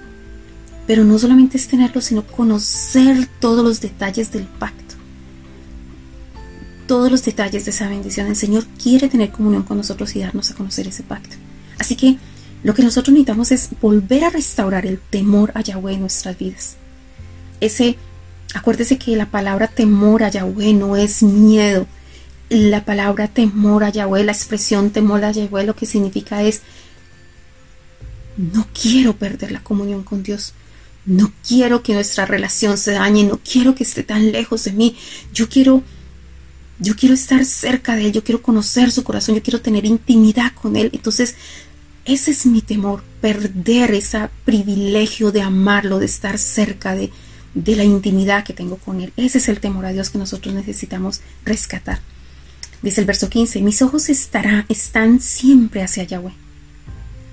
pero 0.90 1.04
no 1.04 1.20
solamente 1.20 1.56
es 1.56 1.68
tenerlo, 1.68 2.02
sino 2.02 2.26
conocer 2.26 3.30
todos 3.40 3.64
los 3.64 3.80
detalles 3.80 4.32
del 4.32 4.46
pacto. 4.46 4.96
Todos 6.88 7.12
los 7.12 7.24
detalles 7.24 7.66
de 7.66 7.70
esa 7.70 7.88
bendición. 7.88 8.26
El 8.26 8.36
Señor 8.36 8.66
quiere 8.82 9.08
tener 9.08 9.30
comunión 9.30 9.62
con 9.62 9.78
nosotros 9.78 10.16
y 10.16 10.22
darnos 10.22 10.50
a 10.50 10.56
conocer 10.56 10.88
ese 10.88 11.04
pacto. 11.04 11.36
Así 11.78 11.96
que 11.96 12.18
lo 12.64 12.74
que 12.74 12.82
nosotros 12.82 13.14
necesitamos 13.14 13.52
es 13.52 13.70
volver 13.80 14.24
a 14.24 14.32
restaurar 14.32 14.88
el 14.88 14.98
temor 14.98 15.52
a 15.54 15.62
Yahweh 15.62 15.94
en 15.94 16.00
nuestras 16.00 16.36
vidas. 16.40 16.76
Ese, 17.62 17.96
acuérdese 18.56 18.98
que 18.98 19.16
la 19.16 19.28
palabra 19.28 19.68
temor 19.68 20.24
a 20.24 20.30
Yahweh 20.30 20.74
no 20.74 20.96
es 20.96 21.22
miedo. 21.22 21.86
La 22.50 22.84
palabra 22.84 23.28
temor 23.28 23.84
a 23.84 23.90
Yahweh, 23.90 24.24
la 24.24 24.32
expresión 24.32 24.90
temor 24.90 25.24
a 25.24 25.34
Yahweh, 25.34 25.66
lo 25.66 25.76
que 25.76 25.86
significa 25.86 26.42
es 26.42 26.62
no 28.38 28.66
quiero 28.74 29.16
perder 29.18 29.52
la 29.52 29.62
comunión 29.62 30.02
con 30.02 30.24
Dios. 30.24 30.56
No 31.06 31.32
quiero 31.48 31.82
que 31.84 31.94
nuestra 31.94 32.26
relación 32.26 32.78
se 32.78 32.92
dañe, 32.92 33.24
no 33.24 33.40
quiero 33.40 33.76
que 33.76 33.84
esté 33.84 34.04
tan 34.04 34.32
lejos 34.32 34.64
de 34.66 34.74
mí. 34.74 34.96
Yo 35.34 35.50
quiero 35.50 35.84
yo 36.82 36.96
quiero 36.96 37.14
estar 37.14 37.44
cerca 37.44 37.96
de 37.96 38.06
él, 38.06 38.14
yo 38.14 38.24
quiero 38.24 38.42
conocer 38.42 38.92
su 38.92 39.04
corazón, 39.04 39.36
yo 39.36 39.44
quiero 39.44 39.62
tener 39.62 39.86
intimidad 39.86 40.54
con 40.54 40.78
él. 40.78 40.90
Entonces, 40.94 41.36
ese 42.06 42.32
es 42.32 42.46
mi 42.46 42.62
temor, 42.62 43.04
perder 43.20 43.92
ese 43.92 44.30
privilegio 44.46 45.32
de 45.34 45.42
amarlo, 45.42 46.00
de 46.00 46.06
estar 46.06 46.38
cerca 46.38 46.96
de, 46.96 47.12
de 47.54 47.76
la 47.76 47.84
intimidad 47.84 48.46
que 48.46 48.54
tengo 48.54 48.78
con 48.78 49.02
él. 49.02 49.12
Ese 49.18 49.40
es 49.40 49.50
el 49.50 49.60
temor 49.60 49.86
a 49.86 49.92
Dios 49.92 50.10
que 50.10 50.18
nosotros 50.18 50.56
necesitamos 50.56 51.20
rescatar. 51.44 52.00
Dice 52.82 53.02
el 53.02 53.08
verso 53.08 53.30
15, 53.30 53.62
mis 53.62 53.82
ojos 53.82 54.08
estarán, 54.08 54.66
están 54.70 55.20
siempre 55.20 55.84
hacia 55.84 56.06
Yahweh, 56.06 56.34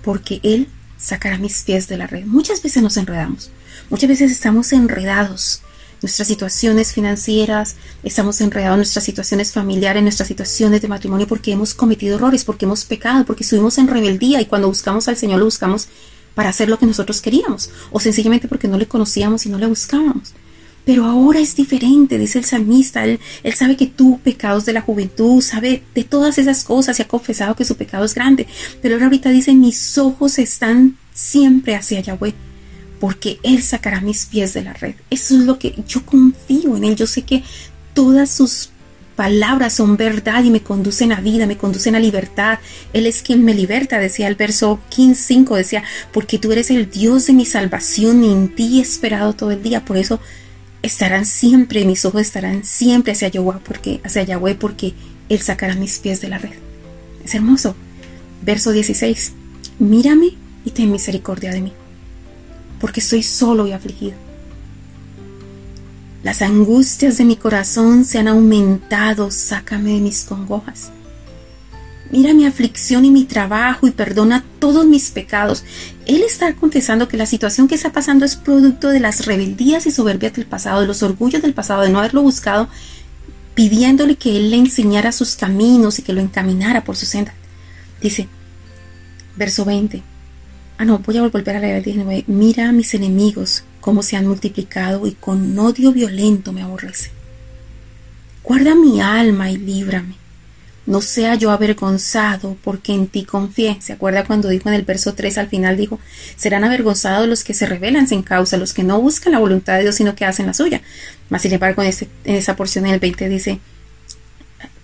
porque 0.02 0.40
Él 0.42 0.68
sacará 0.98 1.38
mis 1.38 1.62
pies 1.62 1.86
de 1.86 1.98
la 1.98 2.08
red. 2.08 2.26
Muchas 2.26 2.62
veces 2.62 2.82
nos 2.82 2.96
enredamos. 2.96 3.50
Muchas 3.90 4.08
veces 4.08 4.32
estamos 4.32 4.72
enredados 4.72 5.62
nuestras 6.02 6.28
situaciones 6.28 6.92
financieras, 6.92 7.76
estamos 8.02 8.40
enredados 8.40 8.74
en 8.74 8.80
nuestras 8.80 9.04
situaciones 9.04 9.52
familiares, 9.52 9.98
en 9.98 10.04
nuestras 10.04 10.28
situaciones 10.28 10.82
de 10.82 10.88
matrimonio 10.88 11.26
porque 11.26 11.52
hemos 11.52 11.74
cometido 11.74 12.16
errores, 12.16 12.44
porque 12.44 12.64
hemos 12.64 12.84
pecado, 12.84 13.24
porque 13.24 13.44
estuvimos 13.44 13.78
en 13.78 13.88
rebeldía 13.88 14.40
y 14.40 14.46
cuando 14.46 14.68
buscamos 14.68 15.08
al 15.08 15.16
Señor 15.16 15.38
lo 15.38 15.46
buscamos 15.46 15.88
para 16.34 16.50
hacer 16.50 16.68
lo 16.68 16.78
que 16.78 16.86
nosotros 16.86 17.20
queríamos 17.20 17.70
o 17.90 18.00
sencillamente 18.00 18.48
porque 18.48 18.68
no 18.68 18.76
le 18.76 18.86
conocíamos 18.86 19.46
y 19.46 19.48
no 19.48 19.58
le 19.58 19.66
buscábamos. 19.66 20.34
Pero 20.84 21.04
ahora 21.04 21.40
es 21.40 21.56
diferente, 21.56 22.16
dice 22.16 22.38
el 22.38 22.44
salmista, 22.44 23.04
él, 23.04 23.18
él 23.42 23.54
sabe 23.54 23.76
que 23.76 23.86
tú, 23.86 24.20
pecados 24.22 24.64
de 24.66 24.72
la 24.72 24.82
juventud, 24.82 25.42
sabe 25.42 25.82
de 25.94 26.04
todas 26.04 26.38
esas 26.38 26.62
cosas 26.62 26.98
y 26.98 27.02
ha 27.02 27.08
confesado 27.08 27.56
que 27.56 27.64
su 27.64 27.76
pecado 27.76 28.04
es 28.04 28.14
grande. 28.14 28.46
Pero 28.80 28.94
ahora 28.94 29.06
ahorita 29.06 29.30
dice, 29.30 29.52
mis 29.52 29.98
ojos 29.98 30.38
están 30.38 30.96
siempre 31.12 31.74
hacia 31.74 31.98
Yahweh, 31.98 32.34
porque 32.98 33.38
Él 33.42 33.62
sacará 33.62 34.00
mis 34.00 34.26
pies 34.26 34.54
de 34.54 34.64
la 34.64 34.72
red. 34.72 34.94
Eso 35.10 35.36
es 35.36 35.44
lo 35.44 35.58
que 35.58 35.74
yo 35.86 36.04
confío 36.04 36.76
en 36.76 36.84
Él. 36.84 36.96
Yo 36.96 37.06
sé 37.06 37.22
que 37.22 37.42
todas 37.94 38.30
sus 38.30 38.70
palabras 39.16 39.72
son 39.72 39.96
verdad 39.96 40.44
y 40.44 40.50
me 40.50 40.60
conducen 40.60 41.10
a 41.10 41.20
vida, 41.20 41.46
me 41.46 41.56
conducen 41.56 41.96
a 41.96 42.00
libertad. 42.00 42.58
Él 42.92 43.06
es 43.06 43.22
quien 43.22 43.44
me 43.44 43.54
liberta, 43.54 43.98
decía 43.98 44.28
el 44.28 44.34
verso 44.34 44.78
15, 44.90 45.22
5, 45.22 45.56
decía, 45.56 45.82
porque 46.12 46.38
tú 46.38 46.52
eres 46.52 46.70
el 46.70 46.90
Dios 46.90 47.26
de 47.26 47.32
mi 47.32 47.46
salvación 47.46 48.22
y 48.22 48.30
en 48.30 48.54
ti 48.54 48.78
he 48.78 48.82
esperado 48.82 49.32
todo 49.32 49.50
el 49.50 49.62
día. 49.62 49.84
Por 49.84 49.96
eso 49.96 50.20
estarán 50.82 51.24
siempre, 51.24 51.84
mis 51.84 52.04
ojos 52.04 52.20
estarán 52.22 52.62
siempre 52.64 53.12
hacia 53.12 53.28
Yahweh, 53.28 53.58
porque, 53.64 54.00
hacia 54.04 54.22
Yahweh, 54.22 54.54
porque 54.54 54.94
Él 55.28 55.40
sacará 55.40 55.74
mis 55.74 55.98
pies 55.98 56.20
de 56.20 56.28
la 56.28 56.38
red. 56.38 56.52
Es 57.24 57.34
hermoso. 57.34 57.74
Verso 58.42 58.70
16. 58.70 59.32
Mírame 59.78 60.36
y 60.64 60.70
ten 60.70 60.92
misericordia 60.92 61.50
de 61.52 61.62
mí, 61.62 61.72
porque 62.80 63.00
estoy 63.00 63.22
solo 63.22 63.66
y 63.66 63.72
afligido. 63.72 64.14
Las 66.22 66.42
angustias 66.42 67.18
de 67.18 67.24
mi 67.24 67.36
corazón 67.36 68.04
se 68.04 68.18
han 68.18 68.28
aumentado, 68.28 69.30
sácame 69.30 69.92
de 69.92 70.00
mis 70.00 70.24
congojas. 70.24 70.90
Mira 72.10 72.34
mi 72.34 72.46
aflicción 72.46 73.04
y 73.04 73.10
mi 73.10 73.24
trabajo 73.24 73.86
y 73.86 73.90
perdona 73.90 74.44
todos 74.58 74.86
mis 74.86 75.10
pecados. 75.10 75.64
Él 76.06 76.22
está 76.22 76.52
confesando 76.54 77.08
que 77.08 77.16
la 77.16 77.26
situación 77.26 77.68
que 77.68 77.74
está 77.74 77.92
pasando 77.92 78.24
es 78.24 78.36
producto 78.36 78.88
de 78.88 79.00
las 79.00 79.26
rebeldías 79.26 79.86
y 79.86 79.90
soberbias 79.90 80.34
del 80.34 80.46
pasado, 80.46 80.80
de 80.80 80.86
los 80.86 81.02
orgullos 81.02 81.42
del 81.42 81.54
pasado, 81.54 81.82
de 81.82 81.90
no 81.90 81.98
haberlo 81.98 82.22
buscado, 82.22 82.68
pidiéndole 83.54 84.16
que 84.16 84.36
Él 84.36 84.50
le 84.50 84.56
enseñara 84.56 85.12
sus 85.12 85.34
caminos 85.34 85.98
y 85.98 86.02
que 86.02 86.12
lo 86.12 86.20
encaminara 86.20 86.84
por 86.84 86.96
su 86.96 87.06
senda. 87.06 87.34
Dice, 88.00 88.28
verso 89.36 89.64
20. 89.64 90.02
Ah, 90.78 90.84
no, 90.84 90.98
voy 90.98 91.16
a 91.16 91.22
volver 91.22 91.56
a 91.56 91.60
leer 91.60 91.76
el 91.76 91.82
19. 91.82 92.24
Mira 92.26 92.68
a 92.68 92.72
mis 92.72 92.94
enemigos, 92.94 93.64
cómo 93.80 94.02
se 94.02 94.16
han 94.16 94.26
multiplicado 94.26 95.06
y 95.06 95.12
con 95.12 95.58
odio 95.58 95.92
violento 95.92 96.52
me 96.52 96.62
aborrece. 96.62 97.10
Guarda 98.42 98.74
mi 98.74 99.00
alma 99.00 99.50
y 99.50 99.56
líbrame 99.56 100.26
no 100.86 101.00
sea 101.00 101.34
yo 101.34 101.50
avergonzado 101.50 102.56
porque 102.62 102.94
en 102.94 103.08
ti 103.08 103.24
confié. 103.24 103.76
¿Se 103.80 103.92
acuerda 103.92 104.24
cuando 104.24 104.48
dijo 104.48 104.68
en 104.68 104.76
el 104.76 104.82
verso 104.82 105.14
3 105.14 105.38
al 105.38 105.48
final 105.48 105.76
dijo, 105.76 105.98
serán 106.36 106.64
avergonzados 106.64 107.28
los 107.28 107.44
que 107.44 107.54
se 107.54 107.66
rebelan 107.66 108.06
sin 108.08 108.22
causa, 108.22 108.56
los 108.56 108.72
que 108.72 108.84
no 108.84 109.00
buscan 109.00 109.32
la 109.32 109.40
voluntad 109.40 109.74
de 109.76 109.82
Dios 109.82 109.96
sino 109.96 110.14
que 110.14 110.24
hacen 110.24 110.46
la 110.46 110.54
suya? 110.54 110.80
Mas 111.28 111.42
sin 111.42 111.52
embargo 111.52 111.82
en, 111.82 111.92
en 112.24 112.36
esa 112.36 112.56
porción 112.56 112.86
en 112.86 112.94
el 112.94 113.00
20 113.00 113.28
dice, 113.28 113.60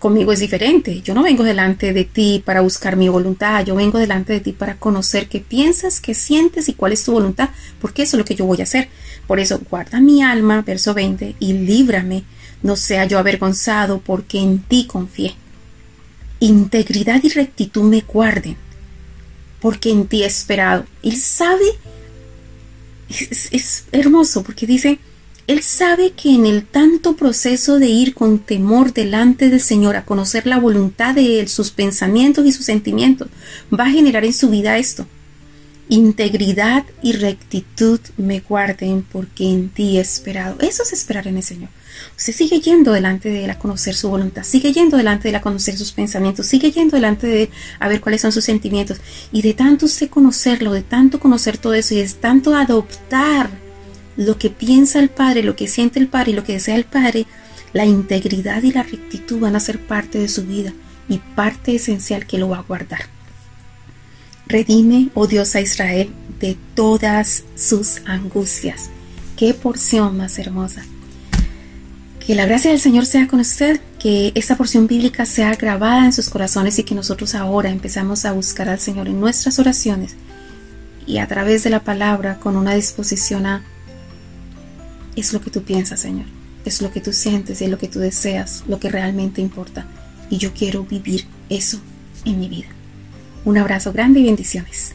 conmigo 0.02 0.32
es 0.32 0.40
diferente. 0.40 1.00
Yo 1.00 1.14
no 1.14 1.22
vengo 1.22 1.44
delante 1.44 1.92
de 1.92 2.04
ti 2.04 2.42
para 2.44 2.60
buscar 2.60 2.96
mi 2.96 3.08
voluntad, 3.08 3.64
yo 3.64 3.76
vengo 3.76 3.98
delante 3.98 4.32
de 4.32 4.40
ti 4.40 4.50
para 4.52 4.76
conocer 4.76 5.28
qué 5.28 5.38
piensas, 5.38 6.00
qué 6.00 6.12
sientes 6.12 6.68
y 6.68 6.74
cuál 6.74 6.92
es 6.92 7.04
tu 7.04 7.12
voluntad, 7.12 7.50
porque 7.80 8.02
eso 8.02 8.16
es 8.16 8.18
lo 8.18 8.24
que 8.24 8.34
yo 8.34 8.44
voy 8.44 8.58
a 8.58 8.64
hacer. 8.64 8.88
Por 9.28 9.38
eso, 9.38 9.60
guarda 9.70 10.00
mi 10.00 10.20
alma, 10.20 10.62
verso 10.62 10.92
20, 10.92 11.36
y 11.38 11.52
líbrame, 11.52 12.24
no 12.64 12.74
sea 12.74 13.04
yo 13.04 13.16
avergonzado, 13.16 14.00
porque 14.00 14.40
en 14.40 14.58
ti 14.58 14.88
confié 14.88 15.36
integridad 16.40 17.22
y 17.22 17.28
rectitud 17.28 17.84
me 17.84 18.00
guarden, 18.00 18.56
porque 19.60 19.90
en 19.90 20.08
ti 20.08 20.24
he 20.24 20.26
esperado. 20.26 20.84
Él 21.04 21.16
sabe, 21.16 21.64
es, 23.08 23.84
hermoso, 23.92 24.42
porque 24.42 24.66
dice, 24.66 24.98
él 25.48 25.62
sabe 25.62 26.12
que 26.12 26.30
en 26.30 26.46
el 26.46 26.64
tanto 26.64 27.16
proceso 27.16 27.78
de 27.80 27.88
ir 27.88 28.14
con 28.14 28.38
temor 28.38 28.92
delante 28.92 29.50
del 29.50 29.60
Señor 29.60 29.96
a 29.96 30.04
conocer 30.04 30.46
la 30.46 30.60
voluntad 30.60 31.14
de 31.14 31.40
Él, 31.40 31.48
sus 31.48 31.72
pensamientos 31.72 32.46
y 32.46 32.52
sus 32.52 32.64
sentimientos, 32.64 33.28
va 33.72 33.84
a 33.84 33.90
generar 33.90 34.24
en 34.24 34.32
su 34.32 34.50
vida 34.50 34.78
esto. 34.78 35.06
Integridad 35.88 36.84
y 37.02 37.12
rectitud 37.12 38.00
me 38.16 38.38
guarden 38.38 39.02
porque 39.02 39.50
en 39.50 39.68
ti 39.68 39.98
he 39.98 40.00
esperado. 40.00 40.56
Eso 40.60 40.84
es 40.84 40.92
esperar 40.92 41.26
en 41.26 41.36
el 41.36 41.42
Señor. 41.42 41.70
Usted 42.16 42.32
sigue 42.32 42.60
yendo 42.60 42.92
delante 42.92 43.28
de 43.28 43.44
Él 43.44 43.50
a 43.50 43.58
conocer 43.58 43.94
su 43.94 44.08
voluntad, 44.08 44.44
sigue 44.44 44.72
yendo 44.72 44.96
delante 44.96 45.24
de 45.24 45.30
Él 45.30 45.36
a 45.36 45.42
conocer 45.42 45.76
sus 45.76 45.90
pensamientos, 45.90 46.46
sigue 46.46 46.70
yendo 46.70 46.94
delante 46.96 47.26
de 47.26 47.42
Él 47.42 47.50
a 47.80 47.88
ver 47.88 48.00
cuáles 48.00 48.20
son 48.20 48.30
sus 48.30 48.44
sentimientos. 48.44 48.98
Y 49.32 49.42
de 49.42 49.54
tanto 49.54 49.86
usted 49.86 50.08
conocerlo, 50.08 50.72
de 50.72 50.82
tanto 50.82 51.18
conocer 51.18 51.58
todo 51.58 51.74
eso 51.74 51.94
y 51.94 51.98
de 51.98 52.08
tanto 52.08 52.54
adoptar 52.54 53.50
lo 54.16 54.38
que 54.38 54.50
piensa 54.50 55.00
el 55.00 55.08
Padre, 55.08 55.42
lo 55.42 55.56
que 55.56 55.68
siente 55.68 55.98
el 55.98 56.08
Padre 56.08 56.32
lo 56.32 56.44
que 56.44 56.54
desea 56.54 56.76
el 56.76 56.84
Padre, 56.84 57.26
la 57.72 57.86
integridad 57.86 58.62
y 58.62 58.72
la 58.72 58.82
rectitud 58.82 59.40
van 59.40 59.56
a 59.56 59.60
ser 59.60 59.78
parte 59.80 60.18
de 60.18 60.28
su 60.28 60.44
vida 60.44 60.72
y 61.08 61.18
parte 61.18 61.74
esencial 61.74 62.26
que 62.26 62.38
lo 62.38 62.48
va 62.48 62.58
a 62.58 62.62
guardar. 62.62 63.00
Redime, 64.46 65.08
oh 65.14 65.26
Dios, 65.26 65.54
a 65.54 65.60
Israel 65.60 66.10
de 66.40 66.56
todas 66.74 67.44
sus 67.54 68.02
angustias. 68.04 68.90
Qué 69.36 69.54
porción 69.54 70.16
más 70.16 70.38
hermosa. 70.38 70.84
Que 72.24 72.34
la 72.34 72.46
gracia 72.46 72.70
del 72.70 72.80
Señor 72.80 73.06
sea 73.06 73.26
con 73.26 73.40
usted, 73.40 73.80
que 73.98 74.32
esta 74.34 74.56
porción 74.56 74.86
bíblica 74.86 75.26
sea 75.26 75.54
grabada 75.54 76.04
en 76.04 76.12
sus 76.12 76.28
corazones 76.28 76.78
y 76.78 76.84
que 76.84 76.94
nosotros 76.94 77.34
ahora 77.34 77.70
empezamos 77.70 78.24
a 78.24 78.32
buscar 78.32 78.68
al 78.68 78.78
Señor 78.78 79.08
en 79.08 79.20
nuestras 79.20 79.58
oraciones 79.58 80.16
y 81.06 81.18
a 81.18 81.26
través 81.26 81.64
de 81.64 81.70
la 81.70 81.80
palabra 81.80 82.38
con 82.38 82.56
una 82.56 82.74
disposición 82.74 83.46
a 83.46 83.62
es 85.16 85.32
lo 85.32 85.40
que 85.40 85.50
tú 85.50 85.62
piensas, 85.62 86.00
Señor, 86.00 86.26
es 86.64 86.80
lo 86.80 86.92
que 86.92 87.00
tú 87.00 87.12
sientes 87.12 87.60
es 87.60 87.68
lo 87.68 87.78
que 87.78 87.88
tú 87.88 87.98
deseas, 87.98 88.64
lo 88.68 88.78
que 88.78 88.88
realmente 88.88 89.40
importa. 89.40 89.86
Y 90.30 90.38
yo 90.38 90.52
quiero 90.54 90.84
vivir 90.84 91.26
eso 91.48 91.80
en 92.24 92.40
mi 92.40 92.48
vida. 92.48 92.68
Un 93.44 93.58
abrazo 93.58 93.92
grande 93.92 94.20
y 94.20 94.24
bendiciones. 94.24 94.94